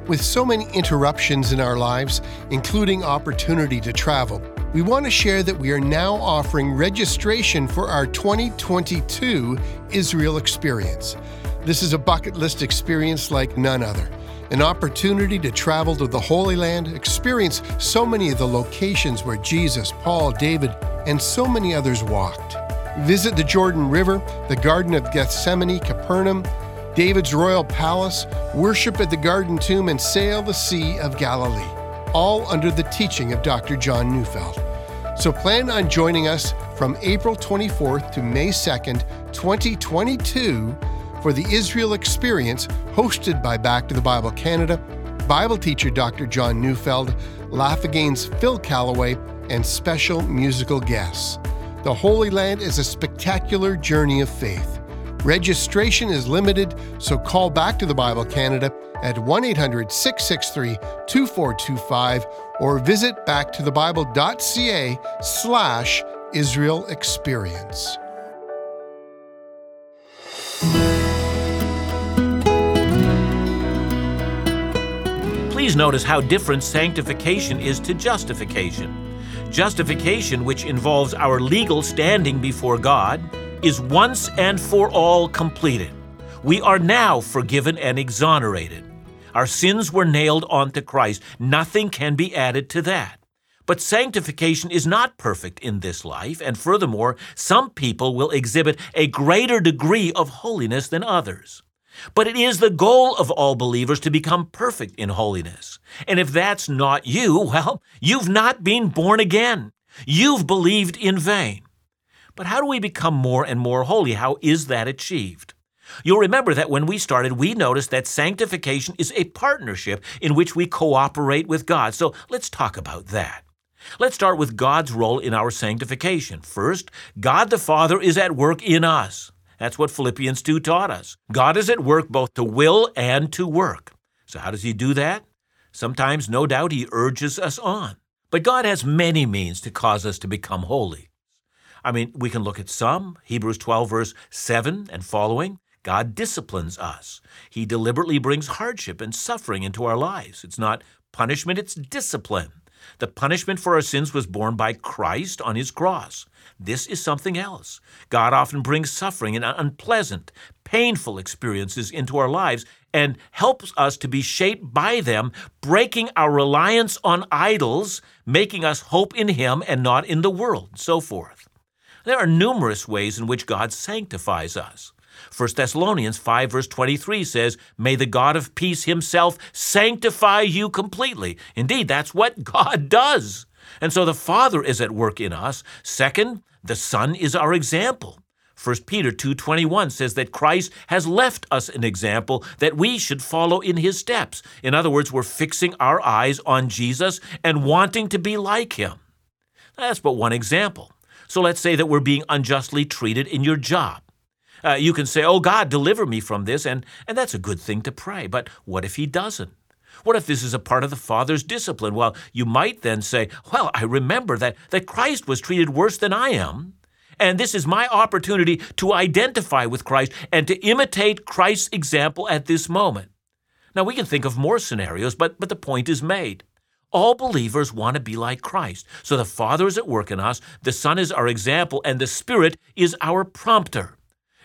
With 0.07 0.21
so 0.21 0.45
many 0.45 0.67
interruptions 0.71 1.51
in 1.51 1.59
our 1.59 1.75
lives, 1.75 2.21
including 2.51 3.03
opportunity 3.03 3.81
to 3.81 3.91
travel, 3.91 4.39
we 4.71 4.83
want 4.83 5.03
to 5.05 5.09
share 5.09 5.41
that 5.41 5.57
we 5.57 5.71
are 5.71 5.79
now 5.79 6.13
offering 6.13 6.73
registration 6.73 7.67
for 7.67 7.87
our 7.87 8.05
2022 8.05 9.57
Israel 9.89 10.37
Experience. 10.37 11.17
This 11.63 11.81
is 11.81 11.93
a 11.93 11.97
bucket 11.97 12.35
list 12.37 12.61
experience 12.61 13.31
like 13.31 13.57
none 13.57 13.81
other. 13.81 14.07
An 14.51 14.61
opportunity 14.61 15.39
to 15.39 15.49
travel 15.49 15.95
to 15.95 16.05
the 16.05 16.19
Holy 16.19 16.55
Land, 16.55 16.89
experience 16.89 17.63
so 17.79 18.05
many 18.05 18.29
of 18.29 18.37
the 18.37 18.47
locations 18.47 19.23
where 19.23 19.37
Jesus, 19.37 19.91
Paul, 20.03 20.31
David, 20.33 20.69
and 21.07 21.19
so 21.19 21.47
many 21.47 21.73
others 21.73 22.03
walked. 22.03 22.55
Visit 22.99 23.35
the 23.35 23.43
Jordan 23.43 23.89
River, 23.89 24.21
the 24.49 24.55
Garden 24.55 24.93
of 24.93 25.11
Gethsemane, 25.11 25.79
Capernaum, 25.79 26.43
David's 26.95 27.33
royal 27.33 27.63
palace, 27.63 28.25
worship 28.53 29.01
at 29.01 29.09
the 29.09 29.17
Garden 29.17 29.57
Tomb, 29.57 29.89
and 29.89 29.99
sail 29.99 30.41
the 30.41 30.53
Sea 30.53 30.97
of 30.99 31.17
Galilee, 31.17 31.67
all 32.13 32.47
under 32.47 32.71
the 32.71 32.83
teaching 32.83 33.33
of 33.33 33.43
Dr. 33.43 33.75
John 33.75 34.09
Neufeld. 34.09 34.61
So 35.17 35.31
plan 35.31 35.69
on 35.69 35.89
joining 35.89 36.27
us 36.29 36.53
from 36.77 36.97
April 37.01 37.35
24th 37.35 38.11
to 38.13 38.23
May 38.23 38.47
2nd, 38.47 39.03
2022 39.33 40.77
for 41.21 41.33
the 41.33 41.45
Israel 41.53 41.93
Experience 41.93 42.67
hosted 42.93 43.43
by 43.43 43.57
Back 43.57 43.89
to 43.89 43.93
the 43.93 44.01
Bible 44.01 44.31
Canada, 44.31 44.77
Bible 45.27 45.57
teacher 45.57 45.89
Dr. 45.89 46.25
John 46.25 46.61
Neufeld, 46.61 47.13
Laugh 47.49 47.83
Again's 47.83 48.25
Phil 48.25 48.57
Callaway, 48.59 49.17
and 49.49 49.65
special 49.65 50.21
musical 50.21 50.79
guests. 50.79 51.39
The 51.83 51.93
Holy 51.93 52.29
Land 52.29 52.61
is 52.61 52.79
a 52.79 52.83
spectacular 52.83 53.75
journey 53.75 54.21
of 54.21 54.29
faith. 54.29 54.79
Registration 55.25 56.09
is 56.11 56.27
limited, 56.27 56.75
so 56.99 57.17
call 57.17 57.49
back 57.49 57.79
to 57.79 57.87
the 57.87 57.95
Bible 57.95 58.23
Canada 58.23 58.71
at 59.01 59.17
1 59.17 59.43
800 59.43 59.91
663 59.91 60.77
2425 61.07 62.25
or 62.59 62.77
visit 62.77 63.15
backtothebible.ca 63.25 64.99
slash 65.21 66.03
Israel 66.35 66.85
Experience. 66.85 67.97
Please 75.49 75.75
notice 75.75 76.03
how 76.03 76.21
different 76.21 76.61
sanctification 76.61 77.59
is 77.59 77.79
to 77.79 77.95
justification. 77.95 79.19
Justification, 79.49 80.45
which 80.45 80.65
involves 80.65 81.15
our 81.15 81.39
legal 81.39 81.81
standing 81.81 82.39
before 82.39 82.77
God, 82.77 83.19
is 83.65 83.81
once 83.81 84.29
and 84.37 84.61
for 84.61 84.91
all 84.91 85.27
completed. 85.27 85.89
We 86.43 86.61
are 86.61 86.77
now 86.77 87.19
forgiven 87.19 87.79
and 87.79 87.97
exonerated. 87.97 88.83
Our 89.33 89.47
sins 89.47 89.91
were 89.91 90.05
nailed 90.05 90.45
onto 90.51 90.81
Christ. 90.81 91.23
Nothing 91.39 91.89
can 91.89 92.13
be 92.13 92.35
added 92.35 92.69
to 92.69 92.83
that. 92.83 93.17
But 93.65 93.81
sanctification 93.81 94.69
is 94.69 94.85
not 94.85 95.17
perfect 95.17 95.59
in 95.61 95.79
this 95.79 96.05
life, 96.05 96.43
and 96.43 96.55
furthermore, 96.55 97.17
some 97.33 97.71
people 97.71 98.13
will 98.13 98.29
exhibit 98.29 98.79
a 98.93 99.07
greater 99.07 99.59
degree 99.59 100.11
of 100.11 100.29
holiness 100.29 100.87
than 100.87 101.03
others. 101.03 101.63
But 102.13 102.27
it 102.27 102.37
is 102.37 102.59
the 102.59 102.69
goal 102.69 103.15
of 103.15 103.31
all 103.31 103.55
believers 103.55 103.99
to 104.01 104.11
become 104.11 104.51
perfect 104.51 104.93
in 104.99 105.09
holiness. 105.09 105.79
And 106.07 106.19
if 106.19 106.31
that's 106.31 106.69
not 106.69 107.07
you, 107.07 107.39
well, 107.51 107.81
you've 107.99 108.29
not 108.29 108.63
been 108.63 108.89
born 108.89 109.19
again. 109.19 109.71
You've 110.05 110.45
believed 110.45 110.97
in 110.97 111.17
vain. 111.17 111.64
But 112.35 112.47
how 112.47 112.59
do 112.59 112.67
we 112.67 112.79
become 112.79 113.13
more 113.13 113.45
and 113.45 113.59
more 113.59 113.83
holy? 113.83 114.13
How 114.13 114.37
is 114.41 114.67
that 114.67 114.87
achieved? 114.87 115.53
You'll 116.03 116.19
remember 116.19 116.53
that 116.53 116.69
when 116.69 116.85
we 116.85 116.97
started, 116.97 117.33
we 117.33 117.53
noticed 117.53 117.91
that 117.91 118.07
sanctification 118.07 118.95
is 118.97 119.13
a 119.15 119.25
partnership 119.25 120.03
in 120.21 120.35
which 120.35 120.55
we 120.55 120.65
cooperate 120.65 121.47
with 121.47 121.65
God. 121.65 121.93
So 121.93 122.13
let's 122.29 122.49
talk 122.49 122.75
about 122.75 123.07
that. 123.07 123.43
Let's 123.99 124.15
start 124.15 124.37
with 124.37 124.55
God's 124.57 124.91
role 124.91 125.19
in 125.19 125.33
our 125.33 125.51
sanctification. 125.51 126.41
First, 126.41 126.89
God 127.19 127.51
the 127.51 127.59
Father 127.59 128.01
is 128.01 128.17
at 128.17 128.35
work 128.35 128.63
in 128.63 128.83
us. 128.83 129.31
That's 129.59 129.77
what 129.77 129.91
Philippians 129.91 130.41
2 130.41 130.59
taught 130.59 130.91
us. 130.91 131.17
God 131.31 131.55
is 131.55 131.69
at 131.69 131.79
work 131.83 132.09
both 132.09 132.33
to 132.33 132.43
will 132.43 132.89
and 132.95 133.31
to 133.33 133.47
work. 133.47 133.93
So, 134.25 134.39
how 134.39 134.51
does 134.51 134.63
He 134.63 134.73
do 134.73 134.93
that? 134.95 135.23
Sometimes, 135.71 136.27
no 136.27 136.47
doubt, 136.47 136.71
He 136.71 136.87
urges 136.91 137.37
us 137.39 137.59
on. 137.59 137.95
But 138.31 138.43
God 138.43 138.65
has 138.65 138.83
many 138.83 139.25
means 139.25 139.61
to 139.61 139.71
cause 139.71 140.05
us 140.05 140.19
to 140.19 140.27
become 140.27 140.63
holy. 140.63 141.09
I 141.85 141.91
mean, 141.91 142.11
we 142.15 142.31
can 142.31 142.41
look 142.41 142.59
at 142.59 142.67
some. 142.67 143.19
Hebrews 143.23 143.59
12, 143.59 143.89
verse 143.89 144.13
7 144.31 144.89
and 144.91 145.05
following. 145.05 145.59
God 145.83 146.15
disciplines 146.15 146.79
us. 146.79 147.21
He 147.51 147.63
deliberately 147.63 148.17
brings 148.17 148.47
hardship 148.47 149.01
and 149.01 149.13
suffering 149.13 149.61
into 149.61 149.85
our 149.85 149.95
lives. 149.95 150.43
It's 150.43 150.57
not 150.57 150.83
punishment, 151.11 151.59
it's 151.59 151.75
discipline. 151.75 152.51
The 152.97 153.07
punishment 153.07 153.59
for 153.59 153.75
our 153.75 153.81
sins 153.81 154.15
was 154.15 154.25
borne 154.25 154.55
by 154.55 154.73
Christ 154.73 155.41
on 155.43 155.55
his 155.55 155.69
cross. 155.69 156.25
This 156.59 156.87
is 156.87 157.03
something 157.03 157.37
else. 157.37 157.79
God 158.09 158.33
often 158.33 158.63
brings 158.63 158.89
suffering 158.89 159.35
and 159.35 159.45
unpleasant, 159.45 160.31
painful 160.63 161.19
experiences 161.19 161.91
into 161.91 162.17
our 162.17 162.29
lives 162.29 162.65
and 162.93 163.15
helps 163.29 163.71
us 163.77 163.95
to 163.97 164.07
be 164.07 164.23
shaped 164.23 164.73
by 164.73 165.01
them, 165.01 165.31
breaking 165.61 166.09
our 166.15 166.31
reliance 166.31 166.97
on 167.03 167.25
idols, 167.31 168.01
making 168.25 168.65
us 168.65 168.81
hope 168.81 169.15
in 169.15 169.27
him 169.27 169.63
and 169.67 169.83
not 169.83 170.05
in 170.05 170.23
the 170.23 170.31
world, 170.31 170.69
and 170.71 170.79
so 170.79 170.99
forth. 170.99 171.47
There 172.05 172.17
are 172.17 172.27
numerous 172.27 172.87
ways 172.87 173.17
in 173.17 173.25
which 173.25 173.47
God 173.47 173.73
sanctifies 173.73 174.55
us. 174.55 174.93
1 175.35 175.49
Thessalonians 175.55 176.17
5, 176.17 176.51
verse 176.51 176.67
23 176.67 177.23
says, 177.23 177.57
May 177.77 177.95
the 177.95 178.05
God 178.05 178.35
of 178.35 178.53
peace 178.53 178.83
himself 178.83 179.37
sanctify 179.51 180.41
you 180.41 180.69
completely. 180.69 181.37
Indeed, 181.55 181.87
that's 181.87 182.13
what 182.13 182.43
God 182.43 182.89
does. 182.89 183.47
And 183.81 183.91
so 183.91 184.05
the 184.05 184.13
Father 184.13 184.61
is 184.61 184.81
at 184.81 184.91
work 184.91 185.19
in 185.19 185.33
us. 185.33 185.63
Second, 185.81 186.43
the 186.63 186.75
Son 186.75 187.15
is 187.15 187.35
our 187.35 187.53
example. 187.53 188.19
1 188.63 188.83
Peter 188.85 189.11
2:21 189.11 189.91
says 189.91 190.13
that 190.13 190.31
Christ 190.31 190.71
has 190.87 191.05
left 191.05 191.45
us 191.51 191.69
an 191.69 191.83
example 191.83 192.43
that 192.59 192.77
we 192.77 192.97
should 192.97 193.21
follow 193.21 193.59
in 193.59 193.77
his 193.77 193.99
steps. 193.99 194.41
In 194.63 194.73
other 194.73 194.89
words, 194.89 195.11
we're 195.11 195.23
fixing 195.23 195.73
our 195.79 196.03
eyes 196.05 196.39
on 196.45 196.69
Jesus 196.69 197.19
and 197.43 197.65
wanting 197.65 198.07
to 198.09 198.19
be 198.19 198.37
like 198.37 198.73
him. 198.73 198.93
That's 199.75 199.99
but 199.99 200.13
one 200.13 200.31
example. 200.31 200.94
So 201.35 201.41
let's 201.41 201.59
say 201.59 201.75
that 201.75 201.87
we're 201.87 201.99
being 201.99 202.23
unjustly 202.29 202.85
treated 202.85 203.27
in 203.27 203.43
your 203.43 203.57
job. 203.57 204.01
Uh, 204.63 204.75
you 204.75 204.93
can 204.93 205.05
say, 205.05 205.21
Oh 205.21 205.41
God, 205.41 205.67
deliver 205.67 206.05
me 206.05 206.21
from 206.21 206.45
this, 206.45 206.65
and, 206.65 206.85
and 207.09 207.17
that's 207.17 207.33
a 207.33 207.37
good 207.37 207.59
thing 207.59 207.81
to 207.81 207.91
pray. 207.91 208.25
But 208.25 208.47
what 208.63 208.85
if 208.85 208.95
He 208.95 209.05
doesn't? 209.05 209.51
What 210.05 210.15
if 210.15 210.25
this 210.25 210.43
is 210.43 210.53
a 210.53 210.59
part 210.59 210.85
of 210.85 210.91
the 210.91 210.95
Father's 210.95 211.43
discipline? 211.43 211.93
Well, 211.93 212.15
you 212.31 212.45
might 212.45 212.83
then 212.83 213.01
say, 213.01 213.27
Well, 213.51 213.69
I 213.73 213.83
remember 213.83 214.37
that, 214.37 214.55
that 214.69 214.87
Christ 214.87 215.27
was 215.27 215.41
treated 215.41 215.71
worse 215.71 215.97
than 215.97 216.13
I 216.13 216.29
am. 216.29 216.75
And 217.19 217.37
this 217.37 217.53
is 217.53 217.67
my 217.67 217.89
opportunity 217.89 218.61
to 218.77 218.93
identify 218.93 219.65
with 219.65 219.83
Christ 219.83 220.13
and 220.31 220.47
to 220.47 220.55
imitate 220.65 221.25
Christ's 221.25 221.67
example 221.73 222.29
at 222.29 222.45
this 222.45 222.69
moment. 222.69 223.09
Now, 223.75 223.83
we 223.83 223.93
can 223.93 224.05
think 224.05 224.23
of 224.23 224.37
more 224.37 224.57
scenarios, 224.57 225.15
but, 225.15 225.37
but 225.37 225.49
the 225.49 225.57
point 225.57 225.89
is 225.89 226.01
made. 226.01 226.45
All 226.95 227.13
believers 227.13 227.73
want 227.73 227.95
to 227.95 227.99
be 227.99 228.15
like 228.15 228.41
Christ. 228.41 228.87
So 229.03 229.17
the 229.17 229.25
Father 229.25 229.67
is 229.67 229.77
at 229.77 229.85
work 229.85 230.11
in 230.11 230.19
us, 230.21 230.39
the 230.61 230.71
Son 230.71 230.97
is 230.97 231.11
our 231.11 231.27
example, 231.27 231.81
and 231.83 231.99
the 231.99 232.07
Spirit 232.07 232.57
is 232.73 232.95
our 233.01 233.25
prompter. 233.25 233.97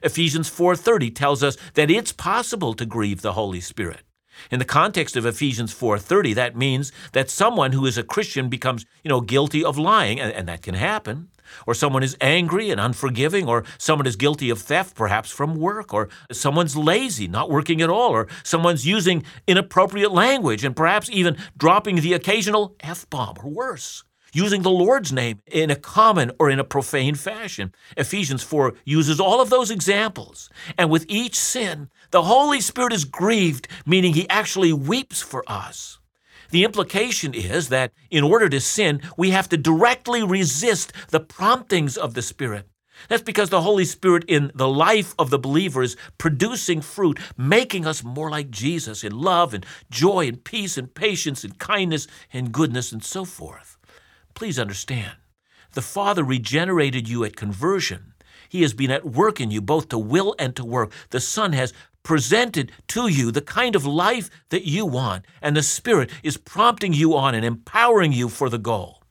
Ephesians 0.03 0.51
4:30 0.51 1.15
tells 1.15 1.45
us 1.45 1.57
that 1.75 1.93
it's 1.93 2.11
possible 2.11 2.75
to 2.75 2.85
grieve 2.85 3.23
the 3.23 3.35
Holy 3.35 3.61
Spirit. 3.61 4.03
In 4.51 4.59
the 4.59 4.65
context 4.65 5.17
of 5.17 5.27
Ephesians 5.27 5.73
4:30, 5.73 6.35
that 6.35 6.57
means 6.57 6.93
that 7.13 7.31
someone 7.31 7.73
who 7.73 7.87
is 7.87 7.99
a 7.99 8.03
Christian 8.03 8.49
becomes, 8.49 8.87
you 9.05 9.09
know, 9.09 9.21
guilty 9.21 9.65
of 9.65 9.79
lying, 9.79 10.21
and, 10.21 10.33
and 10.33 10.49
that 10.49 10.63
can 10.63 10.75
happen 10.75 11.29
or 11.67 11.75
someone 11.75 12.03
is 12.03 12.17
angry 12.21 12.71
and 12.71 12.81
unforgiving, 12.81 13.49
or 13.49 13.65
someone 13.79 14.07
is 14.07 14.17
guilty 14.17 14.51
of 14.51 14.61
theft, 14.61 14.95
perhaps 14.95 15.31
from 15.31 15.57
work, 15.57 15.93
or 15.93 16.09
someone's 16.31 16.77
lazy, 16.77 17.29
not 17.29 17.51
working 17.51 17.83
at 17.83 17.91
all, 17.91 18.11
or 18.11 18.29
someone's 18.43 18.87
using 18.87 19.25
inappropriate 19.47 20.13
language 20.13 20.65
and 20.65 20.77
perhaps 20.77 21.11
even 21.11 21.37
dropping 21.57 21.97
the 21.97 22.13
occasional 22.13 22.77
F 22.81 23.09
bomb 23.11 23.37
or 23.43 23.51
worse. 23.51 24.05
using 24.33 24.63
the 24.63 24.71
Lord's 24.71 25.13
name 25.13 25.41
in 25.47 25.71
a 25.71 25.77
common 25.77 26.31
or 26.39 26.49
in 26.49 26.61
a 26.61 26.65
profane 26.65 27.17
fashion. 27.17 27.75
Ephesians 27.97 28.45
4 28.45 28.75
uses 28.85 29.19
all 29.19 29.41
of 29.41 29.51
those 29.51 29.73
examples. 29.73 30.49
And 30.79 30.89
with 30.89 31.05
each 31.09 31.35
sin, 31.35 31.91
the 32.11 32.23
Holy 32.23 32.61
Spirit 32.61 32.93
is 32.93 33.05
grieved, 33.05 33.69
meaning 33.87 34.15
he 34.15 34.29
actually 34.29 34.73
weeps 34.73 35.23
for 35.23 35.45
us. 35.47 35.99
The 36.51 36.65
implication 36.65 37.33
is 37.35 37.69
that 37.69 37.93
in 38.11 38.25
order 38.25 38.49
to 38.49 38.61
sin, 38.61 39.03
we 39.17 39.31
have 39.31 39.49
to 39.51 39.57
directly 39.57 40.23
resist 40.23 40.93
the 41.11 41.21
promptings 41.21 41.97
of 41.97 42.15
the 42.15 42.23
Spirit. 42.23 42.67
That's 43.09 43.23
because 43.23 43.49
the 43.49 43.63
Holy 43.63 43.85
Spirit 43.85 44.25
in 44.29 44.51
the 44.55 44.69
life 44.69 45.15
of 45.19 45.31
the 45.31 45.39
believer 45.39 45.83
is 45.83 45.97
producing 46.19 46.81
fruit, 46.81 47.19
making 47.37 47.87
us 47.87 48.05
more 48.05 48.31
like 48.31 48.51
Jesus 48.51 49.05
in 49.05 49.19
love 49.19 49.55
and 49.55 49.65
joy 49.91 50.27
and 50.27 50.43
peace 50.43 50.77
and 50.77 50.93
patience 50.93 51.45
and 51.45 51.59
kindness 51.59 52.07
and 52.33 52.53
goodness 52.53 52.93
and 52.93 53.03
so 53.03 53.25
forth. 53.25 53.79
Please 54.35 54.59
understand, 54.59 55.17
the 55.73 55.83
Father 55.83 56.25
regenerated 56.25 57.09
you 57.09 57.25
at 57.25 57.37
conversion. 57.37 58.13
He 58.49 58.63
has 58.63 58.75
been 58.75 58.91
at 58.91 59.07
work 59.07 59.41
in 59.41 59.53
you 59.53 59.61
both 59.61 59.89
to 59.91 59.99
will 59.99 60.35
and 60.39 60.57
to 60.57 60.65
work. 60.65 60.93
The 61.11 61.21
Son 61.21 61.53
has 61.53 61.73
presented 62.03 62.73
to 62.89 63.09
you 63.09 63.31
the 63.31 63.41
kind 63.41 63.77
of 63.77 63.87
life 63.87 64.31
that 64.51 64.67
you 64.67 64.87
want, 64.87 65.25
and 65.43 65.57
the 65.57 65.63
Spirit 65.63 66.11
is 66.23 66.37
prompting 66.37 66.93
you 66.93 67.17
on 67.17 67.35
and 67.35 67.45
empowering 67.45 68.13
you 68.13 68.29
for 68.29 68.49
the 68.49 68.59
goal. 68.59 69.03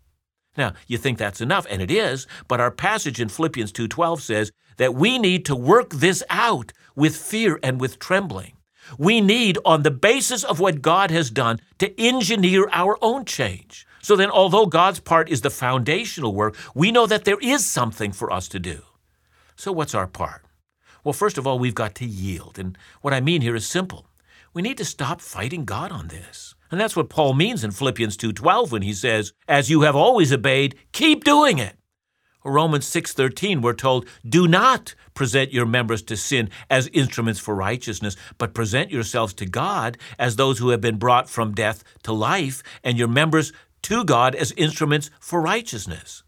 Now, 0.57 0.73
you 0.87 0.97
think 0.97 1.17
that's 1.17 1.41
enough, 1.41 1.65
and 1.69 1.81
it 1.81 1.91
is, 1.91 2.27
but 2.47 2.59
our 2.59 2.71
passage 2.71 3.21
in 3.21 3.29
Philippians 3.29 3.71
2:12 3.71 4.21
says 4.21 4.51
that 4.77 4.95
we 4.95 5.17
need 5.17 5.45
to 5.45 5.55
work 5.55 5.91
this 5.91 6.23
out 6.29 6.73
with 6.95 7.15
fear 7.15 7.59
and 7.63 7.79
with 7.79 7.99
trembling. 7.99 8.53
We 8.97 9.21
need, 9.21 9.57
on 9.63 9.83
the 9.83 9.91
basis 9.91 10.43
of 10.43 10.59
what 10.59 10.81
God 10.81 11.11
has 11.11 11.29
done, 11.29 11.59
to 11.77 11.97
engineer 12.01 12.67
our 12.71 12.97
own 13.01 13.25
change. 13.25 13.85
So 14.01 14.15
then, 14.15 14.31
although 14.31 14.65
God's 14.65 14.99
part 14.99 15.29
is 15.29 15.41
the 15.41 15.49
foundational 15.49 16.33
work, 16.33 16.55
we 16.73 16.91
know 16.91 17.05
that 17.05 17.25
there 17.25 17.39
is 17.41 17.65
something 17.65 18.11
for 18.11 18.31
us 18.31 18.47
to 18.49 18.59
do. 18.59 18.81
So, 19.55 19.71
what's 19.71 19.93
our 19.93 20.07
part? 20.07 20.43
Well, 21.03 21.13
first 21.13 21.37
of 21.37 21.47
all, 21.47 21.59
we've 21.59 21.75
got 21.75 21.95
to 21.95 22.05
yield. 22.05 22.59
And 22.59 22.77
what 23.01 23.13
I 23.13 23.21
mean 23.21 23.41
here 23.41 23.55
is 23.55 23.65
simple. 23.65 24.07
We 24.53 24.61
need 24.61 24.77
to 24.77 24.85
stop 24.85 25.21
fighting 25.21 25.65
God 25.65 25.91
on 25.91 26.07
this. 26.07 26.55
And 26.71 26.79
that's 26.79 26.95
what 26.95 27.09
Paul 27.09 27.33
means 27.33 27.63
in 27.63 27.71
Philippians 27.71 28.17
2:12 28.17 28.71
when 28.71 28.81
he 28.81 28.93
says, 28.93 29.33
"As 29.47 29.69
you 29.69 29.81
have 29.81 29.95
always 29.95 30.31
obeyed, 30.33 30.75
keep 30.91 31.23
doing 31.23 31.57
it." 31.57 31.77
Romans 32.45 32.87
6:13 32.87 33.61
we're 33.61 33.73
told, 33.73 34.07
"Do 34.27 34.47
not 34.47 34.95
present 35.13 35.51
your 35.51 35.65
members 35.65 36.01
to 36.03 36.15
sin 36.15 36.49
as 36.69 36.87
instruments 36.93 37.39
for 37.39 37.53
righteousness, 37.53 38.15
but 38.37 38.53
present 38.53 38.91
yourselves 38.91 39.33
to 39.35 39.45
God 39.45 39.97
as 40.17 40.35
those 40.35 40.59
who 40.59 40.69
have 40.69 40.81
been 40.81 40.97
brought 40.97 41.29
from 41.29 41.53
death 41.53 41.83
to 42.03 42.13
life, 42.13 42.63
and 42.83 42.97
your 42.97 43.07
members 43.07 43.51
to 43.83 44.03
God 44.03 44.35
as 44.35 44.51
instruments 44.53 45.09
for 45.19 45.41
righteousness." 45.41 46.23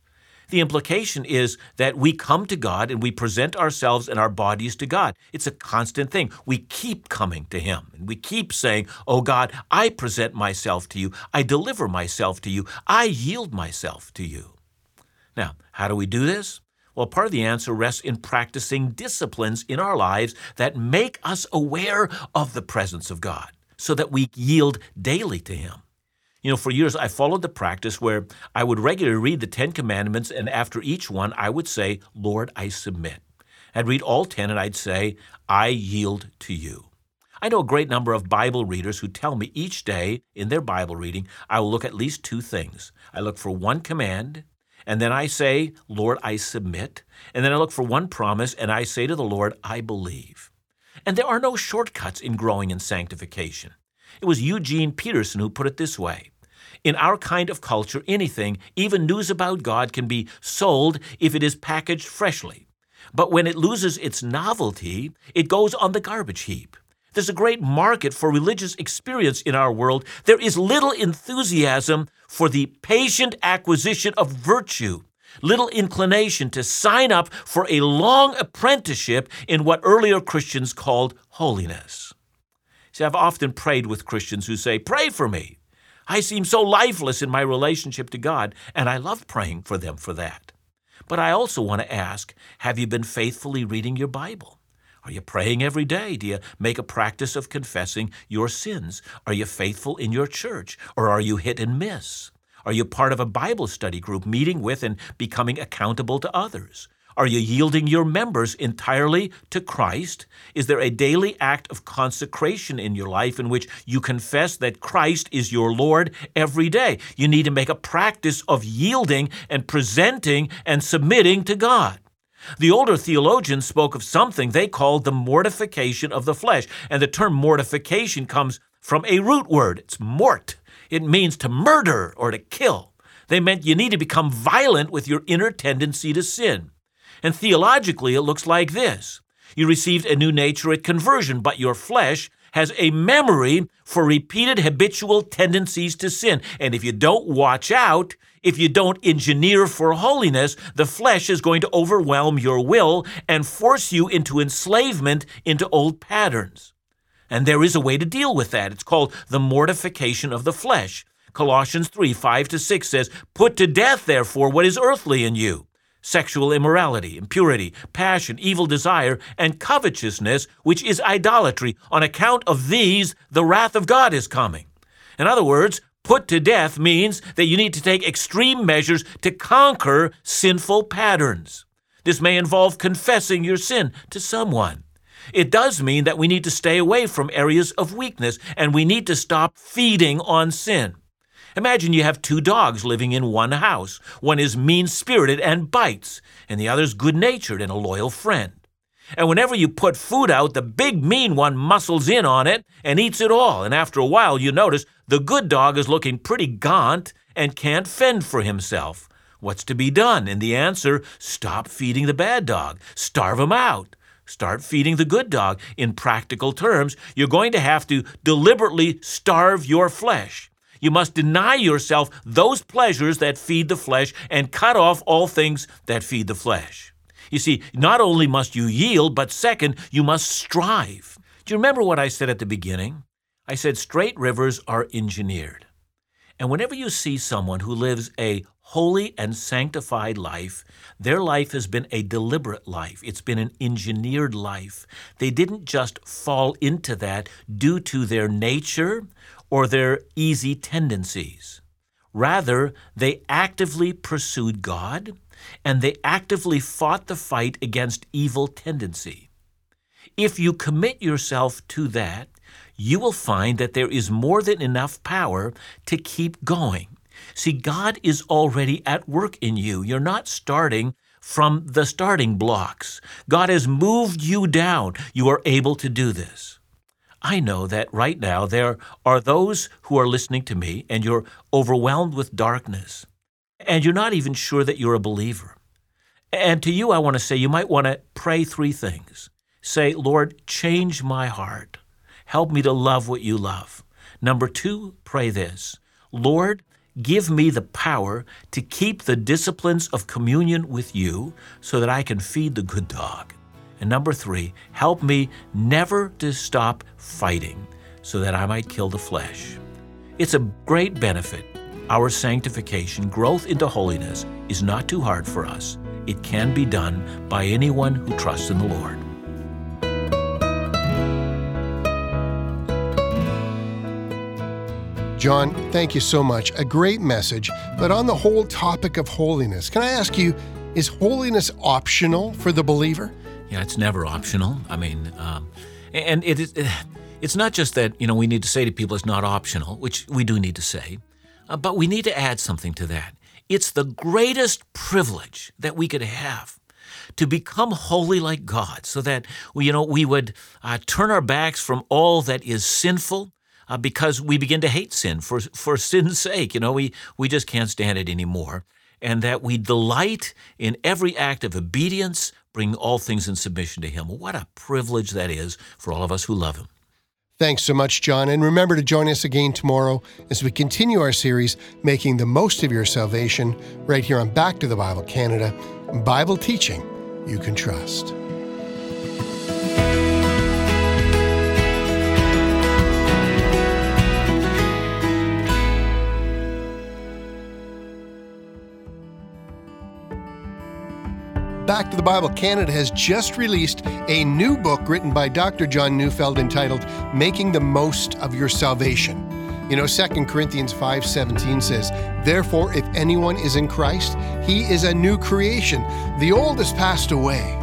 The 0.52 0.60
implication 0.60 1.24
is 1.24 1.58
that 1.78 1.96
we 1.96 2.12
come 2.12 2.46
to 2.48 2.58
God 2.58 2.92
and 2.92 3.02
we 3.02 3.10
present 3.10 3.56
ourselves 3.56 4.10
and 4.10 4.20
our 4.20 4.30
bodies 4.30 4.76
to 4.76 4.86
God. 4.86 5.16
It's 5.32 5.48
a 5.48 5.52
constant 5.52 6.12
thing. 6.12 6.30
We 6.46 6.58
keep 6.58 7.08
coming 7.08 7.46
to 7.52 7.60
Him 7.60 7.88
and 7.94 8.06
we 8.06 8.18
keep 8.18 8.52
saying, 8.52 8.88
Oh 9.08 9.22
God, 9.22 9.54
I 9.72 9.88
present 9.88 10.34
myself 10.34 10.90
to 10.90 11.00
you. 11.00 11.14
I 11.34 11.44
deliver 11.44 11.88
myself 11.88 12.42
to 12.42 12.50
you. 12.50 12.66
I 12.86 13.06
yield 13.06 13.54
myself 13.54 14.14
to 14.16 14.26
you. 14.26 14.56
Now, 15.38 15.56
how 15.72 15.88
do 15.88 15.96
we 15.96 16.06
do 16.06 16.26
this? 16.26 16.60
Well, 16.96 17.08
part 17.08 17.28
of 17.28 17.32
the 17.32 17.46
answer 17.46 17.72
rests 17.72 18.02
in 18.02 18.18
practicing 18.18 18.90
disciplines 18.90 19.64
in 19.70 19.80
our 19.80 19.96
lives 19.96 20.36
that 20.58 20.76
make 20.76 21.18
us 21.24 21.48
aware 21.54 22.10
of 22.36 22.54
the 22.54 22.62
presence 22.62 23.10
of 23.10 23.22
God 23.22 23.52
so 23.78 23.96
that 23.96 24.12
we 24.12 24.30
yield 24.36 24.80
daily 25.02 25.40
to 25.40 25.56
Him. 25.56 25.84
You 26.42 26.50
know, 26.50 26.58
for 26.58 26.72
years 26.72 26.96
I 26.96 27.08
followed 27.08 27.44
the 27.44 27.50
practice 27.50 28.02
where 28.02 28.26
I 28.56 28.64
would 28.64 28.80
regularly 28.80 29.20
read 29.20 29.42
the 29.42 29.48
Ten 29.48 29.72
Commandments, 29.72 30.32
and 30.32 30.50
after 30.50 30.82
each 30.82 31.12
one, 31.12 31.34
I 31.38 31.52
would 31.52 31.68
say, 31.68 32.00
Lord, 32.16 32.50
I 32.56 32.68
submit. 32.70 33.20
I'd 33.76 33.88
read 33.88 34.02
all 34.02 34.26
ten, 34.26 34.50
and 34.50 34.60
I'd 34.60 34.76
say, 34.76 35.18
I 35.48 35.68
yield 35.68 36.30
to 36.40 36.54
you. 36.56 36.86
I 37.44 37.50
know 37.50 37.60
a 37.60 37.64
great 37.64 37.90
number 37.90 38.12
of 38.14 38.28
Bible 38.28 38.66
readers 38.66 39.00
who 39.00 39.08
tell 39.08 39.36
me 39.36 39.52
each 39.54 39.84
day 39.84 40.24
in 40.34 40.50
their 40.50 40.62
Bible 40.62 40.96
reading, 40.96 41.28
I 41.48 41.60
will 41.60 41.70
look 41.70 41.86
at 41.86 41.94
least 41.94 42.24
two 42.24 42.42
things. 42.42 42.92
I 43.14 43.20
look 43.20 43.38
for 43.38 43.52
one 43.52 43.82
command, 43.82 44.44
and 44.88 45.00
then 45.00 45.12
I 45.12 45.28
say, 45.28 45.74
Lord, 45.88 46.18
I 46.24 46.38
submit. 46.38 47.04
And 47.36 47.46
then 47.46 47.54
I 47.54 47.58
look 47.58 47.72
for 47.72 47.84
one 47.84 48.08
promise, 48.08 48.56
and 48.56 48.72
I 48.72 48.84
say 48.84 49.06
to 49.06 49.16
the 49.16 49.24
Lord, 49.24 49.54
I 49.64 49.82
believe. 49.82 50.50
And 51.06 51.16
there 51.16 51.28
are 51.28 51.40
no 51.40 51.56
shortcuts 51.56 52.20
in 52.20 52.36
growing 52.36 52.72
in 52.72 52.80
sanctification. 52.80 53.74
It 54.22 54.26
was 54.26 54.42
Eugene 54.42 54.92
Peterson 54.92 55.40
who 55.40 55.50
put 55.50 55.68
it 55.68 55.78
this 55.78 56.00
way 56.00 56.32
in 56.84 56.96
our 56.96 57.18
kind 57.18 57.50
of 57.50 57.62
culture, 57.62 58.04
anything, 58.08 58.58
even 58.76 59.06
news 59.06 59.30
about 59.30 59.64
God, 59.64 59.94
can 59.94 60.08
be 60.08 60.28
sold 60.40 61.00
if 61.20 61.36
it 61.36 61.44
is 61.44 61.56
packaged 61.56 62.08
freshly. 62.08 62.68
But 63.14 63.32
when 63.32 63.48
it 63.48 63.56
loses 63.56 63.98
its 63.98 64.24
novelty, 64.24 65.12
it 65.36 65.48
goes 65.48 65.74
on 65.74 65.92
the 65.92 66.00
garbage 66.00 66.42
heap. 66.42 66.78
There's 67.14 67.30
a 67.30 67.34
great 67.34 67.62
market 67.62 68.14
for 68.14 68.32
religious 68.32 68.74
experience 68.76 69.42
in 69.42 69.54
our 69.54 69.72
world. 69.72 70.06
There 70.26 70.40
is 70.40 70.58
little 70.58 70.92
enthusiasm 70.92 72.08
for 72.28 72.48
the 72.48 72.68
patient 72.82 73.36
acquisition 73.44 74.14
of 74.18 74.32
virtue, 74.32 75.02
little 75.42 75.68
inclination 75.70 76.50
to 76.52 76.64
sign 76.64 77.12
up 77.12 77.34
for 77.34 77.68
a 77.70 77.82
long 77.82 78.36
apprenticeship 78.40 79.30
in 79.48 79.66
what 79.66 79.82
earlier 79.84 80.22
Christians 80.22 80.72
called 80.72 81.14
holiness. 81.30 82.14
See, 82.92 83.04
I've 83.04 83.16
often 83.16 83.54
prayed 83.54 83.86
with 83.86 84.06
Christians 84.06 84.48
who 84.48 84.56
say, 84.58 84.78
Pray 84.78 85.10
for 85.10 85.30
me. 85.30 85.60
I 86.08 86.20
seem 86.20 86.44
so 86.44 86.62
lifeless 86.62 87.22
in 87.22 87.30
my 87.30 87.42
relationship 87.42 88.10
to 88.10 88.18
God, 88.18 88.54
and 88.76 88.90
I 88.90 88.98
love 88.98 89.28
praying 89.28 89.64
for 89.64 89.78
them 89.78 89.96
for 89.96 90.14
that. 90.14 90.52
But 91.08 91.20
I 91.20 91.32
also 91.32 91.62
want 91.62 91.82
to 91.82 91.94
ask 91.94 92.34
have 92.60 92.78
you 92.78 92.88
been 92.88 93.04
faithfully 93.04 93.64
reading 93.64 93.96
your 93.96 94.08
Bible? 94.08 94.60
Are 95.04 95.12
you 95.12 95.22
praying 95.22 95.64
every 95.64 95.86
day? 95.86 96.16
Do 96.16 96.28
you 96.28 96.40
make 96.60 96.78
a 96.78 96.84
practice 96.84 97.36
of 97.36 97.50
confessing 97.50 98.12
your 98.28 98.48
sins? 98.48 99.02
Are 99.26 99.34
you 99.34 99.46
faithful 99.46 99.98
in 99.98 100.12
your 100.12 100.28
church? 100.28 100.78
Or 100.96 101.10
are 101.10 101.22
you 101.22 101.38
hit 101.38 101.60
and 101.60 101.80
miss? 101.80 102.32
Are 102.66 102.74
you 102.74 102.86
part 102.86 103.12
of 103.12 103.20
a 103.20 103.26
Bible 103.26 103.68
study 103.68 104.00
group, 104.00 104.26
meeting 104.26 104.62
with 104.62 104.84
and 104.84 104.98
becoming 105.18 105.60
accountable 105.60 106.20
to 106.20 106.36
others? 106.36 106.88
Are 107.18 107.28
you 107.28 107.40
yielding 107.40 107.88
your 107.88 108.06
members 108.06 108.56
entirely 108.56 109.32
to 109.50 109.62
Christ? 109.62 110.26
Is 110.56 110.68
there 110.68 110.80
a 110.80 110.90
daily 110.90 111.40
act 111.40 111.70
of 111.70 111.86
consecration 111.86 112.80
in 112.80 112.96
your 112.96 113.10
life 113.10 113.40
in 113.40 113.50
which 113.50 113.68
you 113.86 114.00
confess 114.00 114.58
that 114.58 114.80
Christ 114.80 115.28
is 115.32 115.52
your 115.52 115.74
Lord 115.74 116.14
every 116.36 116.70
day? 116.70 117.00
You 117.16 117.28
need 117.28 117.44
to 117.44 117.52
make 117.52 117.70
a 117.70 117.76
practice 117.76 118.44
of 118.48 118.64
yielding 118.64 119.30
and 119.50 119.68
presenting 119.68 120.50
and 120.66 120.84
submitting 120.84 121.44
to 121.46 121.56
God. 121.56 122.00
The 122.58 122.72
older 122.72 122.98
theologians 122.98 123.66
spoke 123.66 123.94
of 123.94 124.04
something 124.04 124.50
they 124.50 124.68
called 124.68 125.04
the 125.04 125.12
mortification 125.12 126.12
of 126.12 126.26
the 126.26 126.34
flesh, 126.34 126.68
and 126.90 127.02
the 127.02 127.08
term 127.08 127.34
mortification 127.34 128.26
comes 128.26 128.60
from 128.80 129.06
a 129.06 129.20
root 129.20 129.48
word. 129.48 129.80
It's 129.80 130.00
mort. 130.00 130.58
It 130.90 131.04
means 131.04 131.38
to 131.38 131.50
murder 131.50 132.14
or 132.18 132.32
to 132.32 132.40
kill. 132.40 132.94
They 133.28 133.40
meant 133.40 133.66
you 133.66 133.76
need 133.76 133.92
to 133.92 133.98
become 133.98 134.32
violent 134.32 134.90
with 134.90 135.08
your 135.08 135.22
inner 135.28 135.52
tendency 135.52 136.14
to 136.14 136.24
sin. 136.24 136.72
And 137.24 137.36
theologically, 137.36 138.16
it 138.16 138.22
looks 138.22 138.48
like 138.48 138.72
this 138.72 139.22
You 139.56 139.68
received 139.68 140.06
a 140.06 140.16
new 140.16 140.32
nature 140.32 140.72
at 140.72 140.84
conversion, 140.84 141.42
but 141.42 141.60
your 141.60 141.76
flesh 141.76 142.30
has 142.54 142.74
a 142.78 142.92
memory 142.92 143.68
for 143.86 144.06
repeated 144.06 144.60
habitual 144.60 145.22
tendencies 145.22 145.96
to 145.96 146.10
sin. 146.10 146.42
And 146.60 146.76
if 146.76 146.84
you 146.84 146.92
don't 146.92 147.28
watch 147.28 147.72
out, 147.72 148.16
if 148.44 148.58
you 148.58 148.70
don't 148.70 149.00
engineer 149.04 149.68
for 149.68 149.94
holiness, 149.94 150.58
the 150.76 150.86
flesh 150.86 151.30
is 151.30 151.42
going 151.42 151.62
to 151.62 151.70
overwhelm 151.74 152.40
your 152.40 152.66
will 152.66 153.06
and 153.28 153.46
force 153.46 153.92
you 153.92 154.08
into 154.08 154.40
enslavement 154.40 155.26
into 155.46 155.70
old 155.70 156.02
patterns. 156.02 156.74
And 157.30 157.46
there 157.46 157.64
is 157.64 157.76
a 157.76 157.80
way 157.80 157.98
to 157.98 158.06
deal 158.06 158.36
with 158.36 158.52
that. 158.52 158.72
It's 158.72 158.84
called 158.84 159.14
the 159.30 159.40
mortification 159.40 160.34
of 160.34 160.44
the 160.44 160.52
flesh. 160.52 161.06
Colossians 161.34 161.88
3 161.88 162.12
5 162.14 162.48
to 162.50 162.60
6 162.60 162.90
says, 162.90 163.10
Put 163.34 163.56
to 163.58 163.68
death, 163.68 164.06
therefore, 164.06 164.50
what 164.50 164.66
is 164.66 164.78
earthly 164.82 165.24
in 165.24 165.36
you 165.36 165.68
sexual 166.02 166.52
immorality, 166.52 167.18
impurity, 167.18 167.74
passion, 167.94 168.38
evil 168.40 168.66
desire, 168.66 169.20
and 169.38 169.60
covetousness, 169.60 170.48
which 170.64 170.84
is 170.84 171.02
idolatry. 171.02 171.78
On 171.92 172.04
account 172.04 172.44
of 172.48 172.70
these, 172.70 173.16
the 173.30 173.46
wrath 173.46 173.76
of 173.76 173.88
God 173.88 174.14
is 174.14 174.28
coming. 174.28 174.66
In 175.18 175.28
other 175.28 175.44
words, 175.44 175.82
put 176.04 176.28
to 176.30 176.40
death 176.40 176.80
means 176.80 177.22
that 177.36 177.46
you 177.46 177.58
need 177.58 177.74
to 177.74 177.82
take 177.82 178.08
extreme 178.08 178.66
measures 178.66 179.04
to 179.22 179.32
conquer 179.32 180.12
sinful 180.24 180.84
patterns. 180.84 181.66
This 182.04 182.22
may 182.22 182.38
involve 182.38 182.78
confessing 182.78 183.44
your 183.44 183.58
sin 183.58 183.94
to 184.10 184.20
someone. 184.20 184.84
It 185.34 185.52
does 185.52 185.84
mean 185.84 186.06
that 186.06 186.18
we 186.18 186.28
need 186.28 186.44
to 186.46 186.52
stay 186.52 186.78
away 186.78 187.06
from 187.06 187.30
areas 187.32 187.72
of 187.74 187.94
weakness 187.94 188.40
and 188.58 188.74
we 188.74 188.86
need 188.86 189.06
to 189.08 189.16
stop 189.16 189.58
feeding 189.58 190.20
on 190.22 190.52
sin. 190.52 190.96
Imagine 191.56 191.92
you 191.92 192.04
have 192.04 192.22
two 192.22 192.40
dogs 192.40 192.86
living 192.86 193.12
in 193.12 193.26
one 193.28 193.52
house. 193.52 193.98
One 194.22 194.40
is 194.40 194.56
mean 194.56 194.88
spirited 194.88 195.40
and 195.42 195.70
bites, 195.70 196.22
and 196.48 196.60
the 196.60 196.70
other 196.70 196.84
is 196.84 196.94
good 196.94 197.16
natured 197.16 197.62
and 197.62 197.72
a 197.72 197.76
loyal 197.76 198.10
friend. 198.10 198.54
And 199.18 199.28
whenever 199.28 199.54
you 199.54 199.68
put 199.68 199.98
food 199.98 200.32
out, 200.32 200.54
the 200.54 200.62
big 200.62 201.04
mean 201.04 201.36
one 201.36 201.58
muscles 201.58 202.08
in 202.08 202.26
on 202.26 202.48
it 202.48 202.66
and 202.84 203.00
eats 203.00 203.20
it 203.20 203.32
all. 203.32 203.64
And 203.66 203.74
after 203.74 204.00
a 204.00 204.06
while, 204.06 204.40
you 204.40 204.52
notice 204.52 204.86
the 205.08 205.20
good 205.20 205.50
dog 205.50 205.78
is 205.78 205.90
looking 205.90 206.18
pretty 206.18 206.48
gaunt, 206.48 207.14
and 207.36 207.56
can't 207.56 207.88
fend 207.88 208.26
for 208.26 208.42
himself. 208.42 209.10
What's 209.40 209.64
to 209.66 209.76
be 209.76 209.90
done? 209.90 210.28
And 210.28 210.40
the 210.40 210.56
answer 210.56 211.02
stop 211.18 211.68
feeding 211.68 212.06
the 212.06 212.14
bad 212.14 212.46
dog, 212.46 212.80
starve 212.96 213.40
him 213.40 213.52
out. 213.52 213.96
Start 214.26 214.64
feeding 214.64 214.96
the 214.96 215.06
good 215.06 215.30
dog. 215.30 215.60
In 215.76 215.94
practical 215.94 216.54
terms, 216.54 216.96
you're 217.16 217.28
going 217.28 217.52
to 217.54 217.60
have 217.60 217.88
to 217.88 218.04
deliberately 218.24 219.00
starve 219.02 219.66
your 219.66 219.90
flesh. 219.90 220.51
You 220.82 220.92
must 220.92 221.14
deny 221.14 221.56
yourself 221.56 222.10
those 222.26 222.64
pleasures 222.64 223.20
that 223.20 223.38
feed 223.38 223.70
the 223.70 223.78
flesh 223.78 224.14
and 224.30 224.52
cut 224.52 224.76
off 224.76 225.04
all 225.06 225.28
things 225.28 225.68
that 225.86 226.04
feed 226.04 226.28
the 226.28 226.36
flesh. 226.36 226.94
You 227.30 227.40
see, 227.40 227.62
not 227.74 228.02
only 228.02 228.28
must 228.28 228.56
you 228.56 228.66
yield, 228.66 229.16
but 229.16 229.32
second, 229.32 229.76
you 229.92 230.04
must 230.04 230.30
strive. 230.30 231.18
Do 231.46 231.54
you 231.54 231.58
remember 231.58 231.84
what 231.84 232.00
I 232.00 232.10
said 232.10 232.30
at 232.30 232.40
the 232.40 232.46
beginning? 232.46 233.04
I 233.48 233.56
said 233.56 233.78
straight 233.78 234.20
rivers 234.20 234.60
are 234.68 234.88
engineered. 234.94 235.68
And 236.40 236.50
whenever 236.50 236.74
you 236.74 236.90
see 236.90 237.18
someone 237.18 237.60
who 237.60 237.74
lives 237.74 238.10
a 238.20 238.44
holy 238.62 239.14
and 239.18 239.36
sanctified 239.36 240.18
life, 240.18 240.64
their 241.00 241.22
life 241.22 241.52
has 241.52 241.68
been 241.68 241.88
a 241.92 242.02
deliberate 242.04 242.68
life. 242.68 243.02
It's 243.04 243.22
been 243.22 243.38
an 243.38 243.52
engineered 243.62 244.34
life. 244.34 244.88
They 245.20 245.30
didn't 245.30 245.66
just 245.66 246.00
fall 246.08 246.56
into 246.62 246.96
that 246.96 247.30
due 247.54 247.80
to 247.82 248.06
their 248.06 248.28
nature 248.28 249.06
or 249.52 249.68
their 249.68 250.00
easy 250.16 250.56
tendencies. 250.56 251.62
Rather, 252.14 252.74
they 252.96 253.22
actively 253.30 253.94
pursued 253.94 254.62
God 254.62 255.14
and 255.64 255.82
they 255.82 255.96
actively 256.04 256.60
fought 256.60 257.08
the 257.08 257.16
fight 257.16 257.58
against 257.62 258.08
evil 258.12 258.48
tendency. 258.48 259.30
If 260.18 260.40
you 260.40 260.54
commit 260.54 261.02
yourself 261.02 261.66
to 261.70 261.88
that, 261.90 262.28
you 262.76 263.00
will 263.00 263.12
find 263.12 263.58
that 263.60 263.74
there 263.74 263.88
is 263.88 264.10
more 264.10 264.42
than 264.42 264.62
enough 264.62 265.02
power 265.04 265.54
to 265.86 265.98
keep 265.98 266.44
going. 266.44 266.88
See, 267.36 267.54
God 267.54 268.00
is 268.04 268.24
already 268.24 268.82
at 268.86 269.08
work 269.08 269.38
in 269.42 269.58
you. 269.58 269.84
You're 269.84 270.00
not 270.00 270.28
starting 270.28 270.96
from 271.20 271.68
the 271.68 271.86
starting 271.86 272.38
blocks. 272.38 273.00
God 273.30 273.50
has 273.50 273.68
moved 273.68 274.22
you 274.24 274.48
down. 274.48 274.94
You 275.14 275.30
are 275.30 275.42
able 275.46 275.76
to 275.76 275.90
do 275.90 276.12
this. 276.12 276.60
I 277.22 277.40
know 277.40 277.68
that 277.68 277.94
right 277.94 278.20
now 278.20 278.46
there 278.46 278.78
are 279.06 279.20
those 279.20 279.70
who 279.84 279.98
are 279.98 280.08
listening 280.08 280.42
to 280.44 280.56
me 280.56 280.86
and 280.90 281.06
you're 281.06 281.26
overwhelmed 281.54 282.16
with 282.16 282.36
darkness 282.36 283.06
and 283.60 283.86
you're 283.86 283.94
not 283.94 284.14
even 284.14 284.34
sure 284.34 284.64
that 284.64 284.80
you're 284.80 284.96
a 284.96 285.00
believer. 285.00 285.56
And 286.34 286.64
to 286.64 286.72
you, 286.72 286.92
I 286.92 286.98
want 286.98 287.16
to 287.16 287.20
say 287.20 287.36
you 287.36 287.50
might 287.50 287.70
want 287.70 287.86
to 287.86 288.02
pray 288.14 288.44
three 288.44 288.72
things. 288.72 289.30
Say, 289.62 289.94
Lord, 289.94 290.42
change 290.48 291.04
my 291.04 291.28
heart. 291.28 291.78
Help 292.26 292.52
me 292.52 292.62
to 292.62 292.72
love 292.72 293.08
what 293.08 293.22
you 293.22 293.38
love. 293.38 293.84
Number 294.22 294.48
two, 294.48 294.96
pray 295.04 295.30
this 295.30 295.78
Lord, 296.12 296.64
give 297.02 297.30
me 297.30 297.50
the 297.50 297.62
power 297.62 298.26
to 298.52 298.62
keep 298.62 299.04
the 299.04 299.16
disciplines 299.16 299.88
of 299.90 300.08
communion 300.08 300.70
with 300.70 300.96
you 300.96 301.34
so 301.60 301.80
that 301.80 301.90
I 301.90 302.04
can 302.04 302.20
feed 302.20 302.56
the 302.56 302.64
good 302.64 302.88
dog. 302.88 303.34
And 303.82 303.90
number 303.90 304.14
three, 304.14 304.54
help 304.72 305.02
me 305.02 305.28
never 305.56 306.10
to 306.20 306.32
stop 306.32 306.84
fighting 306.98 307.68
so 308.04 308.20
that 308.20 308.36
I 308.36 308.46
might 308.46 308.70
kill 308.70 308.90
the 308.90 309.00
flesh. 309.00 309.58
It's 310.20 310.36
a 310.36 310.40
great 310.68 311.00
benefit. 311.00 311.44
Our 311.90 312.10
sanctification, 312.10 313.10
growth 313.10 313.48
into 313.48 313.68
holiness, 313.68 314.26
is 314.50 314.62
not 314.62 314.88
too 314.88 315.02
hard 315.02 315.28
for 315.28 315.46
us. 315.46 315.80
It 316.06 316.22
can 316.22 316.54
be 316.54 316.64
done 316.64 317.26
by 317.28 317.46
anyone 317.46 317.96
who 317.96 318.16
trusts 318.18 318.52
in 318.52 318.60
the 318.60 318.66
Lord. 318.66 319.00
John, 325.20 325.54
thank 325.72 325.94
you 325.94 326.02
so 326.02 326.24
much. 326.24 326.52
A 326.58 326.66
great 326.66 327.02
message. 327.02 327.50
But 327.78 327.92
on 327.92 328.06
the 328.06 328.16
whole 328.16 328.44
topic 328.46 328.98
of 328.98 329.08
holiness, 329.08 329.70
can 329.70 329.82
I 329.82 329.90
ask 329.90 330.18
you, 330.18 330.36
is 330.74 330.88
holiness 330.88 331.52
optional 331.62 332.34
for 332.34 332.52
the 332.52 332.64
believer? 332.64 333.12
Yeah, 333.52 333.62
it's 333.62 333.78
never 333.78 334.06
optional. 334.06 334.62
I 334.70 334.78
mean, 334.78 335.12
um, 335.18 335.52
and 335.94 336.24
it 336.24 336.40
is. 336.40 336.54
It's 337.20 337.36
not 337.36 337.52
just 337.52 337.76
that 337.76 338.00
you 338.00 338.08
know 338.08 338.16
we 338.16 338.26
need 338.26 338.44
to 338.44 338.50
say 338.50 338.64
to 338.64 338.72
people 338.72 338.96
it's 338.96 339.06
not 339.06 339.26
optional, 339.26 339.76
which 339.76 340.08
we 340.08 340.24
do 340.24 340.40
need 340.40 340.56
to 340.56 340.62
say, 340.62 341.00
uh, 341.50 341.58
but 341.58 341.76
we 341.76 341.86
need 341.86 342.06
to 342.06 342.18
add 342.18 342.40
something 342.40 342.74
to 342.76 342.88
that. 342.88 343.14
It's 343.50 343.70
the 343.70 343.84
greatest 343.84 344.72
privilege 344.72 345.52
that 345.60 345.76
we 345.76 345.90
could 345.90 346.02
have 346.02 346.60
to 347.18 347.28
become 347.28 347.72
holy 347.72 348.22
like 348.22 348.46
God, 348.46 348.86
so 348.86 349.02
that 349.02 349.28
we, 349.54 349.66
you 349.66 349.74
know 349.74 349.84
we 349.84 350.06
would 350.06 350.34
uh, 350.64 350.78
turn 350.86 351.12
our 351.12 351.22
backs 351.22 351.60
from 351.60 351.84
all 351.90 352.22
that 352.22 352.44
is 352.46 352.66
sinful. 352.66 353.34
Uh, 353.68 353.78
because 353.78 354.20
we 354.20 354.38
begin 354.38 354.60
to 354.60 354.68
hate 354.68 354.92
sin 354.92 355.22
for 355.22 355.40
for 355.40 355.78
sin's 355.78 356.20
sake, 356.20 356.54
you 356.54 356.60
know, 356.60 356.74
we 356.74 356.94
we 357.18 357.30
just 357.30 357.48
can't 357.48 357.70
stand 357.70 357.98
it 357.98 358.10
anymore, 358.10 358.66
and 359.02 359.22
that 359.22 359.42
we 359.42 359.58
delight 359.58 360.34
in 360.58 360.76
every 360.84 361.16
act 361.16 361.46
of 361.46 361.56
obedience, 361.56 362.34
bring 362.54 362.76
all 362.76 363.00
things 363.00 363.28
in 363.28 363.36
submission 363.36 363.82
to 363.84 363.90
Him. 363.90 364.08
What 364.08 364.36
a 364.36 364.48
privilege 364.56 365.12
that 365.12 365.30
is 365.30 365.58
for 365.78 365.94
all 365.94 366.04
of 366.04 366.12
us 366.12 366.26
who 366.26 366.34
love 366.34 366.58
Him. 366.58 366.68
Thanks 367.40 367.64
so 367.64 367.74
much, 367.74 368.02
John. 368.02 368.30
And 368.30 368.44
remember 368.44 368.76
to 368.76 368.84
join 368.84 369.08
us 369.08 369.26
again 369.26 369.52
tomorrow 369.52 370.04
as 370.30 370.44
we 370.44 370.52
continue 370.52 371.02
our 371.02 371.12
series, 371.12 371.58
Making 371.82 372.18
the 372.18 372.26
Most 372.28 372.62
of 372.62 372.72
Your 372.72 372.86
Salvation, 372.86 373.60
right 373.88 374.04
here 374.04 374.20
on 374.20 374.30
Back 374.30 374.60
to 374.60 374.68
the 374.68 374.76
Bible 374.76 375.04
Canada, 375.04 375.52
Bible 376.06 376.38
teaching 376.38 376.84
you 377.26 377.40
can 377.40 377.56
trust. 377.56 378.14
Back 391.68 391.92
to 391.92 391.98
the 391.98 392.02
Bible 392.02 392.30
Canada 392.30 392.72
has 392.72 392.90
just 392.90 393.38
released 393.38 393.86
a 393.86 394.26
new 394.26 394.58
book 394.58 394.90
written 394.90 395.14
by 395.14 395.30
Dr. 395.30 395.68
John 395.68 395.96
Neufeld 395.96 396.40
entitled 396.40 396.84
Making 397.14 397.52
the 397.52 397.60
Most 397.60 398.16
of 398.16 398.34
Your 398.34 398.50
Salvation. 398.50 399.68
You 399.70 399.76
know, 399.76 399.86
2 399.86 400.28
Corinthians 400.28 400.74
5:17 400.74 401.62
says, 401.62 401.92
"Therefore 402.26 402.74
if 402.74 402.84
anyone 402.96 403.38
is 403.38 403.58
in 403.58 403.68
Christ, 403.68 404.18
he 404.44 404.64
is 404.64 404.86
a 404.86 404.94
new 404.94 405.20
creation. 405.20 405.86
The 406.20 406.32
old 406.32 406.58
has 406.58 406.74
passed 406.74 407.12
away." 407.12 407.56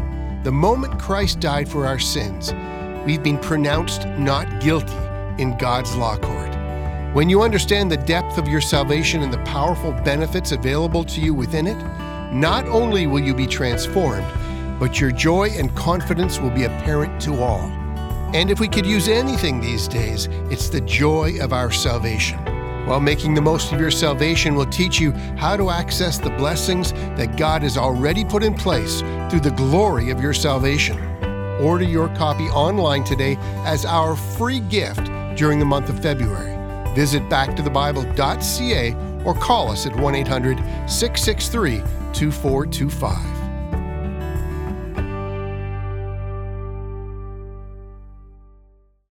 The 0.45 0.53
moment 0.53 1.01
Christ 1.01 1.41
died 1.41 1.69
for 1.69 1.85
our 1.85 1.99
sins, 1.99 2.55
we've 3.05 3.25
been 3.25 3.39
pronounced 3.39 4.07
not 4.17 4.61
guilty 4.61 4.95
in 5.39 5.59
God's 5.59 5.97
law 5.97 6.17
court. 6.17 6.57
When 7.15 7.29
you 7.29 7.43
understand 7.43 7.91
the 7.91 7.97
depth 7.97 8.39
of 8.39 8.47
your 8.47 8.61
salvation 8.61 9.23
and 9.23 9.33
the 9.33 9.39
powerful 9.39 9.93
benefits 10.05 10.53
available 10.53 11.03
to 11.03 11.21
you 11.21 11.35
within 11.35 11.67
it, 11.67 11.77
not 12.33 12.67
only 12.67 13.07
will 13.07 13.21
you 13.21 13.35
be 13.35 13.47
transformed, 13.47 14.27
but 14.79 15.01
your 15.01 15.11
joy 15.11 15.49
and 15.51 15.75
confidence 15.75 16.39
will 16.39 16.51
be 16.51 16.65
apparent 16.65 17.21
to 17.23 17.43
all. 17.43 17.73
And 18.35 18.51
if 18.51 18.61
we 18.61 18.69
could 18.69 18.85
use 18.85 19.09
anything 19.09 19.61
these 19.61 19.89
days, 19.89 20.29
it's 20.51 20.69
the 20.69 20.83
joy 20.83 21.39
of 21.41 21.55
our 21.55 21.71
salvation. 21.71 22.39
While 22.87 23.01
making 23.01 23.35
the 23.35 23.41
most 23.41 23.73
of 23.73 23.81
your 23.81 23.91
salvation 23.91 24.55
will 24.55 24.67
teach 24.67 25.01
you 25.01 25.13
how 25.37 25.57
to 25.57 25.71
access 25.71 26.19
the 26.19 26.31
blessings 26.31 26.93
that 26.93 27.37
God 27.37 27.63
has 27.63 27.79
already 27.79 28.25
put 28.25 28.43
in 28.43 28.55
place 28.55 29.01
through 29.31 29.41
the 29.41 29.55
glory 29.57 30.11
of 30.11 30.21
your 30.21 30.35
salvation. 30.35 30.99
Order 31.61 31.85
your 31.85 32.09
copy 32.11 32.45
online 32.45 33.05
today 33.05 33.37
as 33.65 33.85
our 33.85 34.17
free 34.17 34.61
gift 34.61 35.05
during 35.37 35.59
the 35.59 35.65
month 35.65 35.89
of 35.89 36.01
February. 36.01 36.55
Visit 36.95 37.23
backtothebible.ca 37.25 38.95
or 39.25 39.35
call 39.35 39.71
us 39.71 39.87
at 39.87 39.97
1 39.97 40.15
800 40.15 40.59
663 40.89 41.83
2425. 42.19 43.38